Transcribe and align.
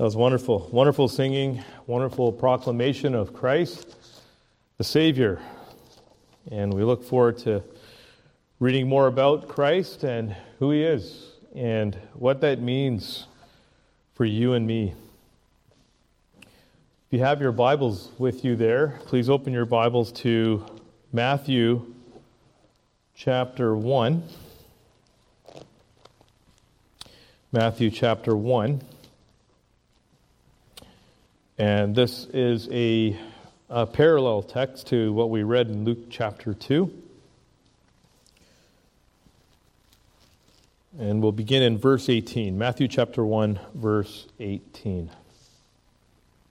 That 0.00 0.04
was 0.04 0.16
wonderful. 0.16 0.66
Wonderful 0.72 1.08
singing, 1.08 1.62
wonderful 1.86 2.32
proclamation 2.32 3.14
of 3.14 3.34
Christ, 3.34 3.96
the 4.78 4.82
Savior. 4.82 5.42
And 6.50 6.72
we 6.72 6.84
look 6.84 7.04
forward 7.04 7.36
to 7.40 7.62
reading 8.60 8.88
more 8.88 9.08
about 9.08 9.46
Christ 9.46 10.02
and 10.02 10.34
who 10.58 10.70
He 10.70 10.84
is 10.84 11.32
and 11.54 11.94
what 12.14 12.40
that 12.40 12.62
means 12.62 13.26
for 14.14 14.24
you 14.24 14.54
and 14.54 14.66
me. 14.66 14.94
If 16.40 17.10
you 17.10 17.18
have 17.18 17.42
your 17.42 17.52
Bibles 17.52 18.10
with 18.16 18.42
you 18.42 18.56
there, 18.56 18.98
please 19.04 19.28
open 19.28 19.52
your 19.52 19.66
Bibles 19.66 20.12
to 20.12 20.64
Matthew 21.12 21.94
chapter 23.14 23.76
1. 23.76 24.22
Matthew 27.52 27.90
chapter 27.90 28.34
1. 28.34 28.80
And 31.60 31.94
this 31.94 32.24
is 32.32 32.70
a, 32.72 33.20
a, 33.68 33.86
parallel 33.86 34.42
text 34.42 34.86
to 34.86 35.12
what 35.12 35.28
we 35.28 35.42
read 35.42 35.68
in 35.68 35.84
Luke 35.84 36.08
chapter 36.08 36.54
2. 36.54 36.90
And 40.98 41.22
we'll 41.22 41.32
begin 41.32 41.62
in 41.62 41.76
verse 41.76 42.08
18. 42.08 42.56
Matthew 42.56 42.88
chapter 42.88 43.26
1, 43.26 43.60
verse 43.74 44.26
18. 44.38 45.10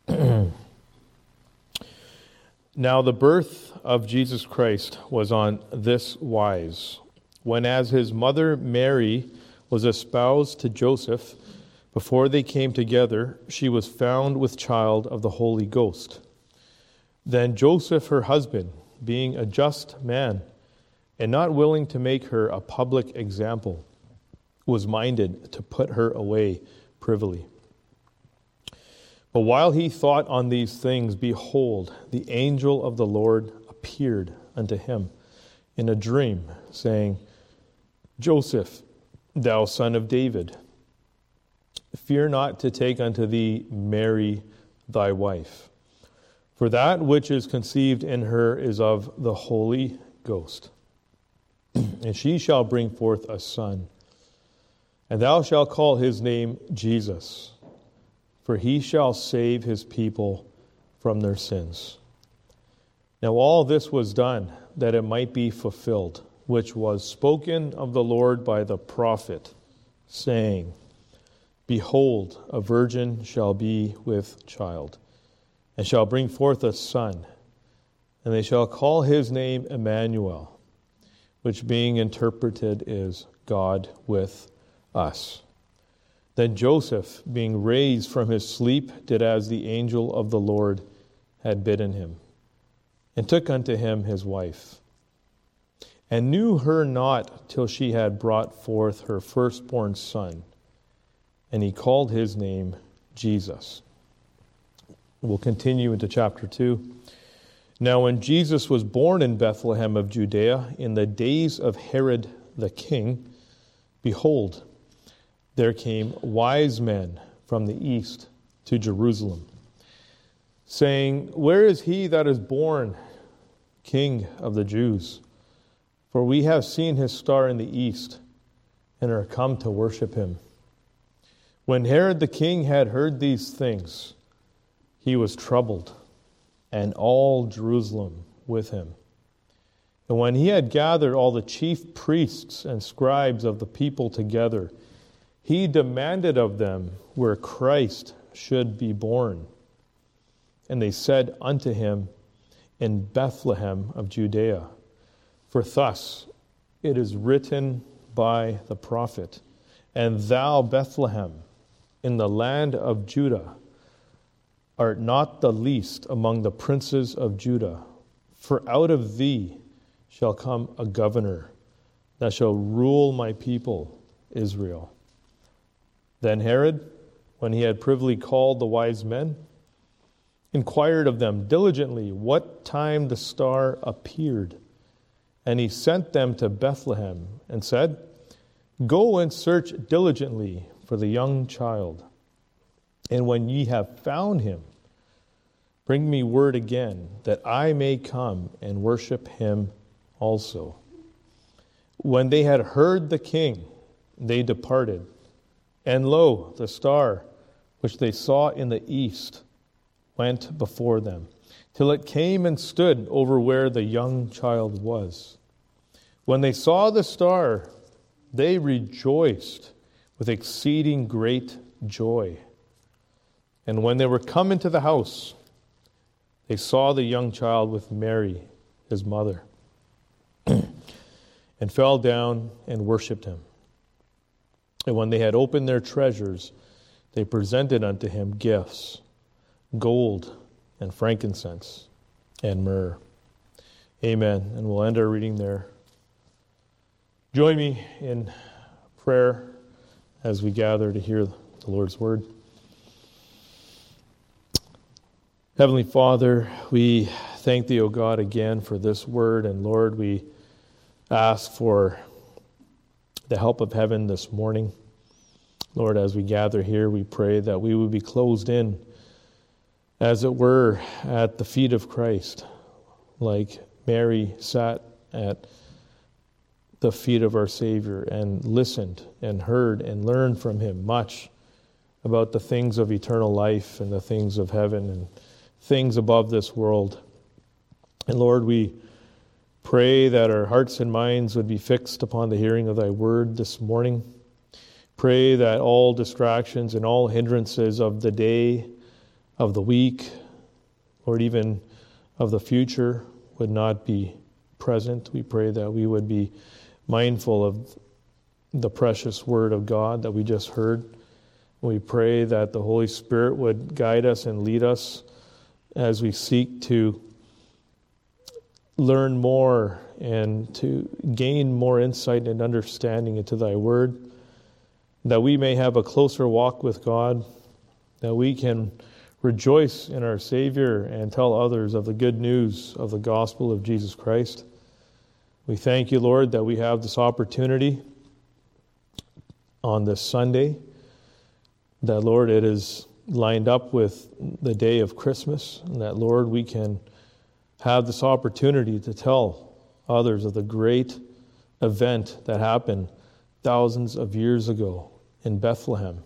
now, 2.75 3.01
the 3.01 3.11
birth 3.11 3.75
of 3.83 4.05
Jesus 4.05 4.45
Christ 4.45 4.99
was 5.09 5.31
on 5.31 5.57
this 5.73 6.17
wise. 6.17 6.99
When, 7.41 7.65
as 7.65 7.89
his 7.89 8.13
mother 8.13 8.55
Mary 8.55 9.31
was 9.71 9.85
espoused 9.85 10.59
to 10.59 10.69
Joseph, 10.69 11.33
before 11.93 12.29
they 12.29 12.43
came 12.43 12.71
together, 12.71 13.39
she 13.47 13.67
was 13.67 13.87
found 13.87 14.37
with 14.37 14.57
child 14.57 15.07
of 15.07 15.21
the 15.21 15.31
Holy 15.31 15.65
Ghost. 15.65 16.19
Then 17.25 17.55
Joseph, 17.55 18.07
her 18.07 18.23
husband, 18.23 18.71
being 19.03 19.35
a 19.35 19.45
just 19.45 20.01
man, 20.03 20.41
and 21.17 21.31
not 21.31 21.53
willing 21.53 21.87
to 21.87 21.99
make 21.99 22.25
her 22.25 22.47
a 22.47 22.61
public 22.61 23.15
example, 23.15 23.85
was 24.65 24.87
minded 24.87 25.51
to 25.51 25.61
put 25.61 25.91
her 25.91 26.11
away 26.11 26.61
privily. 26.99 27.45
But 29.31 29.41
while 29.41 29.71
he 29.71 29.89
thought 29.89 30.27
on 30.27 30.49
these 30.49 30.77
things, 30.79 31.15
behold, 31.15 31.93
the 32.11 32.29
angel 32.29 32.83
of 32.83 32.97
the 32.97 33.05
Lord 33.05 33.51
appeared 33.69 34.33
unto 34.55 34.75
him 34.75 35.09
in 35.75 35.89
a 35.89 35.95
dream, 35.95 36.51
saying, 36.71 37.17
Joseph, 38.19 38.81
thou 39.35 39.65
son 39.65 39.95
of 39.95 40.07
David, 40.07 40.57
Fear 41.95 42.29
not 42.29 42.59
to 42.59 42.71
take 42.71 42.99
unto 42.99 43.25
thee 43.25 43.65
Mary 43.69 44.43
thy 44.87 45.11
wife, 45.11 45.69
for 46.55 46.69
that 46.69 46.99
which 46.99 47.31
is 47.31 47.47
conceived 47.47 48.03
in 48.03 48.23
her 48.23 48.57
is 48.57 48.79
of 48.79 49.11
the 49.17 49.33
Holy 49.33 49.99
Ghost. 50.23 50.69
and 51.75 52.15
she 52.15 52.37
shall 52.37 52.63
bring 52.63 52.89
forth 52.89 53.27
a 53.29 53.39
son, 53.39 53.87
and 55.09 55.21
thou 55.21 55.41
shalt 55.41 55.69
call 55.69 55.95
his 55.95 56.21
name 56.21 56.59
Jesus, 56.73 57.53
for 58.43 58.57
he 58.57 58.79
shall 58.79 59.13
save 59.13 59.63
his 59.63 59.83
people 59.83 60.45
from 60.99 61.21
their 61.21 61.35
sins. 61.35 61.97
Now 63.21 63.33
all 63.33 63.63
this 63.63 63.91
was 63.91 64.13
done 64.13 64.51
that 64.77 64.95
it 64.95 65.01
might 65.01 65.33
be 65.33 65.49
fulfilled, 65.49 66.23
which 66.45 66.75
was 66.75 67.07
spoken 67.07 67.73
of 67.73 67.93
the 67.93 68.03
Lord 68.03 68.43
by 68.43 68.63
the 68.63 68.77
prophet, 68.77 69.53
saying, 70.07 70.73
Behold, 71.69 72.43
a 72.49 72.59
virgin 72.59 73.23
shall 73.23 73.53
be 73.53 73.93
with 74.03 74.43
child, 74.47 74.97
and 75.77 75.85
shall 75.85 76.07
bring 76.07 76.27
forth 76.27 76.63
a 76.63 76.73
son, 76.73 77.27
and 78.25 78.33
they 78.33 78.41
shall 78.41 78.65
call 78.65 79.03
his 79.03 79.31
name 79.31 79.67
Emmanuel, 79.69 80.59
which 81.43 81.67
being 81.67 81.97
interpreted 81.97 82.83
is 82.87 83.27
God 83.45 83.87
with 84.07 84.51
us. 84.95 85.43
Then 86.33 86.55
Joseph, 86.55 87.21
being 87.31 87.61
raised 87.61 88.09
from 88.09 88.29
his 88.29 88.49
sleep, 88.49 89.05
did 89.05 89.21
as 89.21 89.47
the 89.47 89.67
angel 89.67 90.11
of 90.11 90.31
the 90.31 90.39
Lord 90.39 90.81
had 91.43 91.63
bidden 91.63 91.93
him, 91.93 92.15
and 93.15 93.29
took 93.29 93.47
unto 93.47 93.75
him 93.75 94.05
his 94.05 94.25
wife, 94.25 94.81
and 96.09 96.31
knew 96.31 96.57
her 96.57 96.83
not 96.83 97.47
till 97.47 97.67
she 97.67 97.91
had 97.91 98.17
brought 98.17 98.55
forth 98.55 99.01
her 99.01 99.21
firstborn 99.21 99.93
son 99.93 100.45
and 101.51 101.63
he 101.63 101.71
called 101.71 102.11
his 102.11 102.35
name 102.35 102.75
Jesus. 103.15 103.81
We'll 105.21 105.37
continue 105.37 105.91
into 105.91 106.07
chapter 106.07 106.47
2. 106.47 106.95
Now, 107.79 108.01
when 108.01 108.21
Jesus 108.21 108.69
was 108.69 108.83
born 108.83 109.21
in 109.21 109.37
Bethlehem 109.37 109.95
of 109.95 110.09
Judea 110.09 110.75
in 110.77 110.93
the 110.93 111.05
days 111.05 111.59
of 111.59 111.75
Herod 111.75 112.27
the 112.57 112.69
king, 112.69 113.25
behold, 114.01 114.63
there 115.55 115.73
came 115.73 116.13
wise 116.21 116.79
men 116.79 117.19
from 117.47 117.65
the 117.65 117.85
east 117.85 118.27
to 118.65 118.77
Jerusalem, 118.77 119.45
saying, 120.65 121.27
Where 121.33 121.65
is 121.65 121.81
he 121.81 122.07
that 122.07 122.27
is 122.27 122.39
born 122.39 122.95
king 123.83 124.27
of 124.37 124.55
the 124.55 124.63
Jews? 124.63 125.21
For 126.11 126.23
we 126.23 126.43
have 126.43 126.65
seen 126.65 126.95
his 126.95 127.11
star 127.11 127.47
in 127.47 127.57
the 127.57 127.77
east 127.77 128.19
and 129.01 129.11
are 129.11 129.25
come 129.25 129.57
to 129.57 129.69
worship 129.69 130.13
him. 130.13 130.37
When 131.69 131.85
Herod 131.85 132.19
the 132.19 132.25
king 132.25 132.63
had 132.63 132.87
heard 132.87 133.19
these 133.19 133.51
things, 133.51 134.15
he 134.97 135.15
was 135.15 135.35
troubled, 135.35 135.93
and 136.71 136.95
all 136.95 137.45
Jerusalem 137.45 138.23
with 138.47 138.71
him. 138.71 138.95
And 140.07 140.17
when 140.17 140.33
he 140.33 140.47
had 140.47 140.71
gathered 140.71 141.13
all 141.13 141.31
the 141.31 141.43
chief 141.43 141.93
priests 141.93 142.65
and 142.65 142.81
scribes 142.81 143.43
of 143.43 143.59
the 143.59 143.67
people 143.67 144.09
together, 144.09 144.71
he 145.43 145.67
demanded 145.67 146.39
of 146.39 146.57
them 146.57 146.89
where 147.13 147.35
Christ 147.35 148.15
should 148.33 148.79
be 148.79 148.91
born. 148.91 149.45
And 150.71 150.81
they 150.81 150.89
said 150.89 151.35
unto 151.39 151.71
him, 151.71 152.09
In 152.79 153.05
Bethlehem 153.05 153.91
of 153.93 154.09
Judea. 154.09 154.69
For 155.49 155.61
thus 155.61 156.25
it 156.81 156.97
is 156.97 157.15
written 157.15 157.83
by 158.15 158.57
the 158.65 158.75
prophet, 158.75 159.41
And 159.93 160.19
thou, 160.19 160.63
Bethlehem, 160.63 161.43
in 162.03 162.17
the 162.17 162.29
land 162.29 162.75
of 162.75 163.05
Judah 163.05 163.55
art 164.79 164.99
not 164.99 165.41
the 165.41 165.51
least 165.51 166.07
among 166.09 166.41
the 166.41 166.51
princes 166.51 167.13
of 167.13 167.35
Judah, 167.35 167.83
for 168.37 168.67
out 168.69 168.89
of 168.89 169.17
thee 169.17 169.57
shall 170.07 170.33
come 170.33 170.73
a 170.79 170.85
governor 170.85 171.51
that 172.19 172.33
shall 172.33 172.55
rule 172.55 173.11
my 173.11 173.33
people 173.33 174.01
Israel. 174.31 174.93
Then 176.21 176.39
Herod, 176.39 176.89
when 177.39 177.51
he 177.51 177.61
had 177.61 177.81
privily 177.81 178.15
called 178.15 178.59
the 178.59 178.65
wise 178.65 179.03
men, 179.03 179.35
inquired 180.53 181.07
of 181.07 181.19
them 181.19 181.47
diligently 181.47 182.11
what 182.11 182.63
time 182.63 183.07
the 183.07 183.17
star 183.17 183.79
appeared. 183.83 184.57
And 185.45 185.59
he 185.59 185.67
sent 185.67 186.13
them 186.13 186.35
to 186.35 186.49
Bethlehem 186.49 187.27
and 187.49 187.63
said, 187.63 187.97
Go 188.85 189.19
and 189.19 189.31
search 189.31 189.73
diligently 189.89 190.68
for 190.89 190.97
the 190.97 191.05
young 191.05 191.45
child. 191.45 192.03
And 193.11 193.27
when 193.27 193.47
ye 193.47 193.65
have 193.65 193.99
found 193.99 194.41
him, 194.41 194.63
bring 195.85 196.09
me 196.09 196.23
word 196.23 196.55
again, 196.55 197.09
that 197.25 197.45
I 197.45 197.73
may 197.73 197.95
come 197.95 198.49
and 198.59 198.81
worship 198.81 199.27
him 199.27 199.71
also. 200.19 200.77
When 201.97 202.31
they 202.31 202.41
had 202.41 202.61
heard 202.61 203.11
the 203.11 203.19
king, 203.19 203.65
they 204.17 204.41
departed. 204.41 205.05
And 205.85 206.09
lo, 206.09 206.55
the 206.57 206.67
star 206.67 207.23
which 207.81 207.99
they 207.99 208.11
saw 208.11 208.49
in 208.49 208.69
the 208.69 208.81
east 208.87 209.43
went 210.17 210.57
before 210.57 211.01
them, 211.01 211.27
till 211.75 211.91
it 211.91 212.07
came 212.07 212.47
and 212.47 212.59
stood 212.59 213.07
over 213.11 213.39
where 213.39 213.69
the 213.69 213.83
young 213.83 214.27
child 214.31 214.81
was. 214.81 215.37
When 216.25 216.41
they 216.41 216.51
saw 216.51 216.89
the 216.89 217.03
star, 217.03 217.69
they 218.33 218.57
rejoiced 218.57 219.73
with 220.19 220.29
exceeding 220.29 221.07
great 221.07 221.57
joy. 221.87 222.37
And 223.65 223.81
when 223.81 223.97
they 223.97 224.05
were 224.05 224.19
come 224.19 224.51
into 224.51 224.69
the 224.69 224.81
house, 224.81 225.33
they 226.47 226.57
saw 226.57 226.93
the 226.93 227.03
young 227.03 227.31
child 227.31 227.71
with 227.71 227.91
Mary, 227.91 228.41
his 228.89 229.05
mother, 229.05 229.43
and 230.45 231.71
fell 231.71 231.97
down 231.97 232.51
and 232.67 232.85
worshipped 232.85 233.25
him. 233.25 233.39
And 234.85 234.95
when 234.95 235.09
they 235.09 235.19
had 235.19 235.35
opened 235.35 235.69
their 235.69 235.79
treasures, 235.79 236.51
they 237.13 237.23
presented 237.23 237.83
unto 237.83 238.07
him 238.07 238.35
gifts 238.35 239.01
gold 239.77 240.35
and 240.79 240.91
frankincense 240.91 241.87
and 242.41 242.63
myrrh. 242.63 242.97
Amen. 244.03 244.51
And 244.55 244.65
we'll 244.65 244.83
end 244.83 244.97
our 244.97 245.07
reading 245.07 245.35
there. 245.35 245.67
Join 247.33 247.57
me 247.57 247.85
in 248.01 248.31
prayer 248.97 249.48
as 250.23 250.43
we 250.43 250.51
gather 250.51 250.91
to 250.91 250.99
hear 250.99 251.25
the 251.25 251.33
Lord's 251.67 251.99
word. 251.99 252.23
Heavenly 255.57 255.83
Father, 255.83 256.49
we 256.71 257.09
thank 257.37 257.67
thee, 257.67 257.81
O 257.81 257.89
God, 257.89 258.19
again 258.19 258.61
for 258.61 258.77
this 258.77 259.07
word. 259.07 259.45
And 259.45 259.63
Lord, 259.63 259.97
we 259.97 260.23
ask 261.11 261.51
for 261.51 261.99
the 263.27 263.37
help 263.37 263.61
of 263.61 263.73
heaven 263.73 264.07
this 264.07 264.31
morning. 264.31 264.71
Lord, 265.75 265.97
as 265.97 266.15
we 266.15 266.23
gather 266.23 266.63
here, 266.63 266.89
we 266.89 267.03
pray 267.03 267.39
that 267.41 267.59
we 267.59 267.75
would 267.75 267.91
be 267.91 268.01
closed 268.01 268.49
in, 268.49 268.79
as 269.99 270.23
it 270.23 270.33
were, 270.33 270.79
at 271.03 271.37
the 271.37 271.45
feet 271.45 271.73
of 271.73 271.89
Christ, 271.89 272.45
like 273.19 273.59
Mary 273.85 274.33
sat 274.39 274.81
at 275.13 275.45
the 276.79 276.91
feet 276.91 277.21
of 277.21 277.35
our 277.35 277.47
Savior 277.47 278.03
and 278.03 278.43
listened 278.45 279.03
and 279.21 279.41
heard 279.41 279.81
and 279.81 280.05
learned 280.05 280.39
from 280.39 280.59
him 280.59 280.85
much 280.85 281.29
about 282.03 282.31
the 282.31 282.39
things 282.39 282.77
of 282.77 282.91
eternal 282.91 283.33
life 283.33 283.81
and 283.81 283.91
the 283.91 283.99
things 283.99 284.37
of 284.37 284.49
heaven 284.49 284.89
and 284.89 285.07
things 285.61 285.97
above 285.97 286.29
this 286.29 286.55
world. 286.55 286.99
And 288.07 288.17
Lord, 288.17 288.45
we 288.45 288.73
pray 289.63 290.07
that 290.07 290.31
our 290.31 290.45
hearts 290.45 290.79
and 290.79 290.91
minds 290.91 291.35
would 291.35 291.47
be 291.47 291.57
fixed 291.57 292.01
upon 292.01 292.29
the 292.29 292.37
hearing 292.37 292.69
of 292.69 292.77
thy 292.77 292.89
word 292.89 293.35
this 293.35 293.59
morning. 293.59 294.01
Pray 294.95 295.35
that 295.35 295.59
all 295.59 295.93
distractions 295.93 296.75
and 296.75 296.85
all 296.85 297.07
hindrances 297.07 297.79
of 297.79 298.01
the 298.01 298.11
day, 298.11 298.65
of 299.37 299.53
the 299.53 299.61
week, 299.61 300.09
Lord, 301.05 301.21
even 301.21 301.61
of 302.17 302.31
the 302.31 302.39
future, 302.39 303.05
would 303.37 303.49
not 303.49 303.85
be 303.85 304.15
present. 304.57 305.09
We 305.13 305.23
pray 305.23 305.51
that 305.51 305.71
we 305.71 305.85
would 305.85 306.07
be 306.07 306.31
mindful 306.89 307.45
of 307.45 307.77
the 308.53 308.69
precious 308.69 309.25
word 309.25 309.53
of 309.53 309.65
God 309.65 310.01
that 310.01 310.11
we 310.11 310.23
just 310.23 310.49
heard. 310.49 310.83
We 311.61 311.77
pray 311.77 312.25
that 312.25 312.51
the 312.51 312.61
Holy 312.61 312.87
Spirit 312.87 313.35
would 313.35 313.75
guide 313.75 314.05
us 314.05 314.25
and 314.25 314.43
lead 314.43 314.63
us 314.63 315.03
as 315.75 316.01
we 316.01 316.11
seek 316.11 316.61
to 316.63 316.99
learn 318.77 319.19
more 319.19 319.79
and 320.01 320.53
to 320.55 320.89
gain 321.13 321.53
more 321.53 321.79
insight 321.79 322.27
and 322.27 322.41
understanding 322.41 323.17
into 323.17 323.35
thy 323.35 323.55
word, 323.55 324.11
that 325.05 325.21
we 325.21 325.37
may 325.37 325.55
have 325.55 325.75
a 325.75 325.83
closer 325.83 326.27
walk 326.27 326.63
with 326.63 326.83
God, 326.83 327.23
that 327.99 328.15
we 328.15 328.33
can 328.33 328.71
rejoice 329.21 329.89
in 329.89 330.03
our 330.03 330.17
Savior 330.17 330.85
and 330.85 331.11
tell 331.11 331.33
others 331.33 331.73
of 331.73 331.85
the 331.85 331.93
good 331.93 332.19
news 332.19 332.73
of 332.77 332.89
the 332.89 332.97
gospel 332.97 333.51
of 333.51 333.61
Jesus 333.61 333.93
Christ. 333.93 334.45
We 335.49 335.55
thank 335.55 335.91
you, 335.91 335.99
Lord, 335.99 336.33
that 336.33 336.43
we 336.43 336.57
have 336.57 336.83
this 336.83 336.99
opportunity 336.99 337.81
on 339.63 339.83
this 339.83 339.99
Sunday, 339.99 340.55
that, 341.81 342.01
Lord, 342.01 342.29
it 342.29 342.43
is 342.43 342.85
lined 343.07 343.47
up 343.47 343.73
with 343.73 344.09
the 344.43 344.53
day 344.53 344.77
of 344.77 344.95
Christmas, 344.95 345.63
and 345.65 345.81
that, 345.81 345.97
Lord, 345.97 346.27
we 346.27 346.43
can 346.43 346.79
have 347.61 347.87
this 347.87 348.03
opportunity 348.03 348.79
to 348.79 348.93
tell 348.93 349.55
others 349.89 350.23
of 350.23 350.35
the 350.35 350.43
great 350.43 350.99
event 351.63 352.19
that 352.25 352.39
happened 352.39 352.87
thousands 353.41 353.95
of 353.95 354.13
years 354.13 354.49
ago 354.49 354.91
in 355.23 355.39
Bethlehem 355.39 356.03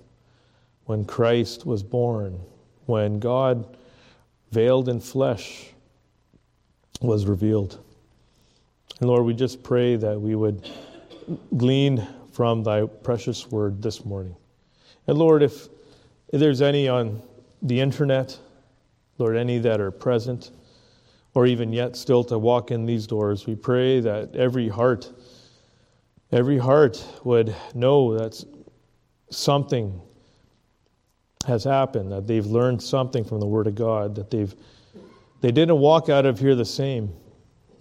when 0.85 1.03
Christ 1.03 1.65
was 1.65 1.83
born, 1.83 2.39
when 2.85 3.19
God, 3.19 3.75
veiled 4.51 4.87
in 4.87 5.01
flesh, 5.01 5.65
was 7.01 7.25
revealed. 7.25 7.83
And 9.03 9.09
Lord, 9.09 9.25
we 9.25 9.33
just 9.33 9.63
pray 9.63 9.97
that 9.97 10.17
we 10.17 10.33
would 10.33 10.69
glean 11.57 12.07
from 12.31 12.63
thy 12.63 12.85
precious 12.85 13.51
word 13.51 13.81
this 13.81 14.05
morning. 14.05 14.33
And 15.07 15.17
Lord, 15.17 15.43
if 15.43 15.67
if 16.29 16.39
there's 16.39 16.61
any 16.61 16.87
on 16.87 17.21
the 17.61 17.81
internet, 17.81 18.39
Lord, 19.17 19.35
any 19.35 19.59
that 19.59 19.81
are 19.81 19.91
present, 19.91 20.51
or 21.33 21.45
even 21.45 21.73
yet 21.73 21.97
still 21.97 22.23
to 22.23 22.39
walk 22.39 22.71
in 22.71 22.85
these 22.85 23.05
doors, 23.05 23.45
we 23.45 23.55
pray 23.55 23.99
that 23.99 24.37
every 24.37 24.69
heart, 24.69 25.11
every 26.31 26.57
heart 26.57 27.05
would 27.25 27.53
know 27.75 28.17
that 28.17 28.41
something 29.31 30.01
has 31.45 31.65
happened, 31.65 32.09
that 32.13 32.25
they've 32.25 32.45
learned 32.45 32.81
something 32.81 33.25
from 33.25 33.41
the 33.41 33.47
Word 33.47 33.67
of 33.67 33.75
God, 33.75 34.15
that 34.15 34.31
they've 34.31 34.55
they 35.41 35.51
didn't 35.51 35.79
walk 35.79 36.07
out 36.07 36.25
of 36.25 36.39
here 36.39 36.55
the 36.55 36.63
same. 36.63 37.13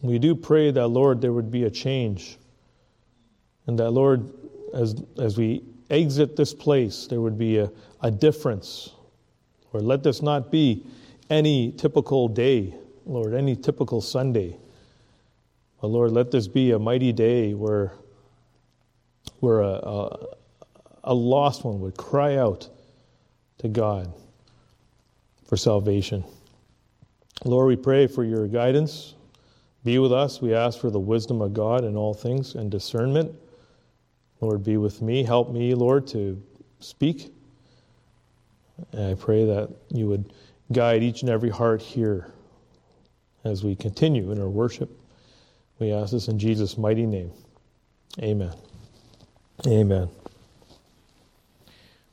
We 0.03 0.19
do 0.19 0.35
pray 0.35 0.73
that, 0.73 0.89
Lord, 0.89 1.21
there 1.21 1.33
would 1.33 1.51
be 1.51 1.65
a 1.65 1.71
change. 1.71 2.37
And 3.67 3.79
that, 3.79 3.93
Lord, 3.93 4.29
as, 4.75 5.01
as 5.19 5.39
we 5.39 5.63
exit 5.91 6.37
this 6.37 6.53
place, 6.53 7.07
there 7.07 7.21
would 7.21 7.39
be 7.39 7.59
a, 7.59 7.71
a 8.01 8.11
difference. 8.11 8.91
Or 9.73 9.81
let 9.81 10.03
this 10.03 10.21
not 10.21 10.51
be 10.51 10.85
any 11.31 11.73
typical 11.73 12.29
day, 12.29 12.75
Lord, 13.07 13.33
any 13.33 13.55
typical 13.55 14.01
Sunday. 14.01 14.57
But 15.81 15.89
Lord, 15.89 16.11
let 16.11 16.31
this 16.33 16.49
be 16.49 16.73
a 16.73 16.79
mighty 16.79 17.13
day 17.13 17.55
where, 17.55 17.93
where 19.39 19.61
a, 19.61 19.73
a, 19.73 20.27
a 21.05 21.15
lost 21.15 21.65
one 21.65 21.81
would 21.81 21.97
cry 21.97 22.37
out 22.37 22.69
to 23.59 23.69
God 23.69 24.13
for 25.47 25.57
salvation. 25.57 26.25
Lord, 27.45 27.69
we 27.69 27.77
pray 27.77 28.09
for 28.09 28.25
your 28.25 28.49
guidance. 28.49 29.15
Be 29.84 29.99
with 29.99 30.12
us. 30.12 30.40
We 30.40 30.55
ask 30.55 30.79
for 30.79 30.90
the 30.90 31.00
wisdom 31.00 31.40
of 31.40 31.55
God 31.55 31.84
in 31.84 31.96
all 31.96 32.14
things 32.14 32.55
and 32.55 32.70
discernment. 32.70 33.34
Lord, 34.40 34.64
be 34.64 34.76
with 34.76 35.02
me. 35.02 35.25
Help 35.25 35.50
me, 35.50 35.75
Lord, 35.75 36.06
to 36.08 36.43
speak 36.81 37.32
and 38.93 39.12
I 39.12 39.14
pray 39.14 39.44
that 39.44 39.70
you 39.90 40.08
would 40.08 40.32
guide 40.73 41.02
each 41.02 41.23
and 41.23 41.31
every 41.31 41.50
heart 41.50 41.81
here 41.81 42.32
as 43.44 43.62
we 43.62 43.76
continue 43.76 44.32
in 44.32 44.40
our 44.40 44.49
worship. 44.49 44.90
We 45.79 45.93
ask 45.93 46.12
this 46.12 46.29
in 46.29 46.38
Jesus' 46.38 46.76
mighty 46.76 47.06
name. 47.06 47.32
Amen. 48.20 48.52
Amen. 49.67 50.08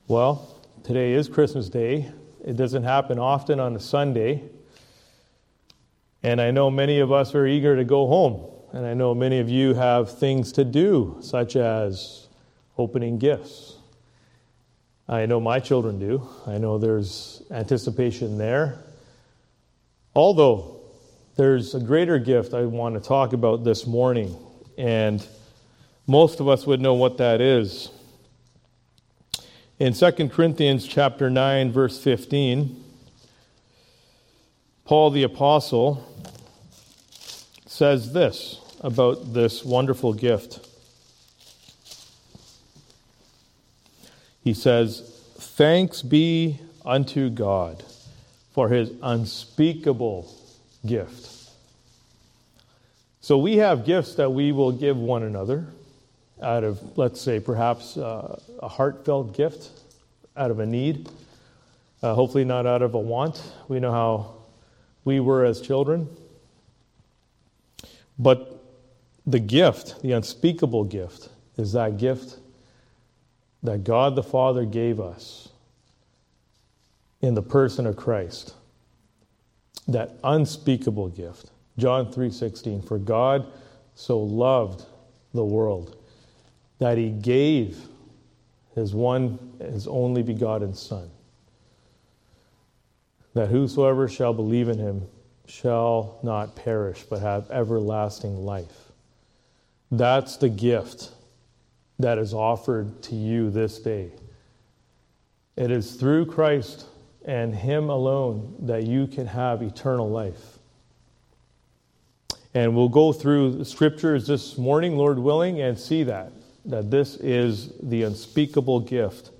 Well, 0.07 0.59
today 0.83 1.13
is 1.13 1.27
Christmas 1.27 1.69
Day. 1.69 2.11
It 2.45 2.57
doesn't 2.57 2.83
happen 2.83 3.19
often 3.19 3.59
on 3.59 3.75
a 3.75 3.79
Sunday. 3.79 4.43
And 6.23 6.41
I 6.41 6.51
know 6.51 6.69
many 6.69 6.99
of 6.99 7.11
us 7.11 7.33
are 7.35 7.45
eager 7.45 7.75
to 7.75 7.83
go 7.83 8.07
home. 8.07 8.45
And 8.71 8.85
I 8.85 8.93
know 8.93 9.15
many 9.15 9.39
of 9.39 9.49
you 9.49 9.73
have 9.73 10.17
things 10.17 10.51
to 10.53 10.63
do, 10.63 11.17
such 11.21 11.55
as 11.55 12.27
opening 12.77 13.17
gifts 13.17 13.79
I 15.09 15.25
know 15.25 15.39
my 15.39 15.59
children 15.59 15.97
do. 15.97 16.29
I 16.45 16.59
know 16.59 16.77
there's 16.77 17.41
anticipation 17.49 18.37
there. 18.37 18.77
Although 20.13 20.81
there's 21.35 21.73
a 21.73 21.79
greater 21.79 22.19
gift 22.19 22.53
I 22.53 22.65
want 22.65 22.93
to 22.93 23.01
talk 23.01 23.33
about 23.33 23.63
this 23.63 23.87
morning, 23.87 24.35
and 24.77 25.25
most 26.05 26.39
of 26.39 26.47
us 26.47 26.67
would 26.67 26.79
know 26.79 26.93
what 26.93 27.17
that 27.17 27.41
is. 27.41 27.89
In 29.79 29.93
2 29.93 30.29
Corinthians 30.29 30.85
chapter 30.85 31.27
9 31.31 31.71
verse 31.71 31.99
15, 32.03 32.83
Paul 34.89 35.11
the 35.11 35.21
apostle 35.21 36.03
says 37.67 38.11
this 38.11 38.59
about 38.81 39.35
this 39.35 39.63
wonderful 39.63 40.13
gift. 40.13 40.67
He 44.43 44.55
says, 44.55 45.01
Thanks 45.37 46.01
be 46.01 46.57
unto 46.83 47.29
God 47.29 47.83
for 48.51 48.69
his 48.69 48.89
unspeakable 49.03 50.35
gift. 50.83 51.51
So 53.21 53.37
we 53.37 53.57
have 53.57 53.85
gifts 53.85 54.15
that 54.15 54.31
we 54.31 54.51
will 54.51 54.71
give 54.71 54.97
one 54.97 55.21
another 55.21 55.67
out 56.41 56.63
of, 56.63 56.97
let's 56.97 57.21
say, 57.21 57.39
perhaps 57.39 57.95
uh, 57.95 58.41
a 58.57 58.67
heartfelt 58.67 59.37
gift, 59.37 59.69
out 60.35 60.49
of 60.49 60.59
a 60.59 60.65
need, 60.65 61.07
uh, 62.01 62.15
hopefully 62.15 62.43
not 62.43 62.65
out 62.65 62.81
of 62.81 62.95
a 62.95 62.99
want. 62.99 63.39
We 63.67 63.79
know 63.79 63.91
how 63.91 64.38
we 65.05 65.19
were 65.19 65.45
as 65.45 65.61
children. 65.61 66.09
But 68.17 68.63
the 69.25 69.39
gift, 69.39 70.01
the 70.01 70.11
unspeakable 70.11 70.85
gift, 70.85 71.29
is 71.57 71.73
that 71.73 71.97
gift 71.97 72.37
that 73.63 73.83
God 73.83 74.15
the 74.15 74.23
Father 74.23 74.65
gave 74.65 74.99
us 74.99 75.49
in 77.21 77.33
the 77.33 77.41
person 77.41 77.85
of 77.85 77.95
Christ. 77.95 78.53
That 79.87 80.17
unspeakable 80.23 81.09
gift. 81.09 81.51
John 81.77 82.11
3:16 82.11 82.81
For 82.81 82.97
God 82.97 83.45
so 83.95 84.19
loved 84.19 84.85
the 85.33 85.43
world 85.43 85.95
that 86.79 86.97
he 86.97 87.09
gave 87.09 87.87
his 88.75 88.93
one 88.93 89.37
his 89.59 89.87
only 89.87 90.23
begotten 90.23 90.73
son 90.73 91.09
that 93.39 93.47
whosoever 93.47 94.09
shall 94.09 94.33
believe 94.33 94.67
in 94.67 94.77
him 94.77 95.07
shall 95.47 96.19
not 96.23 96.57
perish 96.57 97.05
but 97.09 97.21
have 97.21 97.49
everlasting 97.49 98.35
life. 98.35 98.91
That's 99.89 100.35
the 100.35 100.49
gift 100.49 101.11
that 101.99 102.17
is 102.17 102.33
offered 102.33 103.01
to 103.03 103.15
you 103.15 103.49
this 103.49 103.79
day. 103.79 104.11
It 105.55 105.71
is 105.71 105.95
through 105.95 106.25
Christ 106.25 106.85
and 107.25 107.55
Him 107.55 107.89
alone 107.89 108.55
that 108.63 108.83
you 108.83 109.07
can 109.07 109.27
have 109.27 109.61
eternal 109.61 110.09
life. 110.09 110.59
And 112.53 112.75
we'll 112.75 112.89
go 112.89 113.13
through 113.13 113.53
the 113.53 113.65
scriptures 113.65 114.27
this 114.27 114.57
morning, 114.57 114.97
Lord 114.97 115.17
willing, 115.17 115.61
and 115.61 115.79
see 115.79 116.03
that, 116.03 116.33
that 116.65 116.91
this 116.91 117.15
is 117.15 117.71
the 117.81 118.03
unspeakable 118.03 118.81
gift 118.81 119.31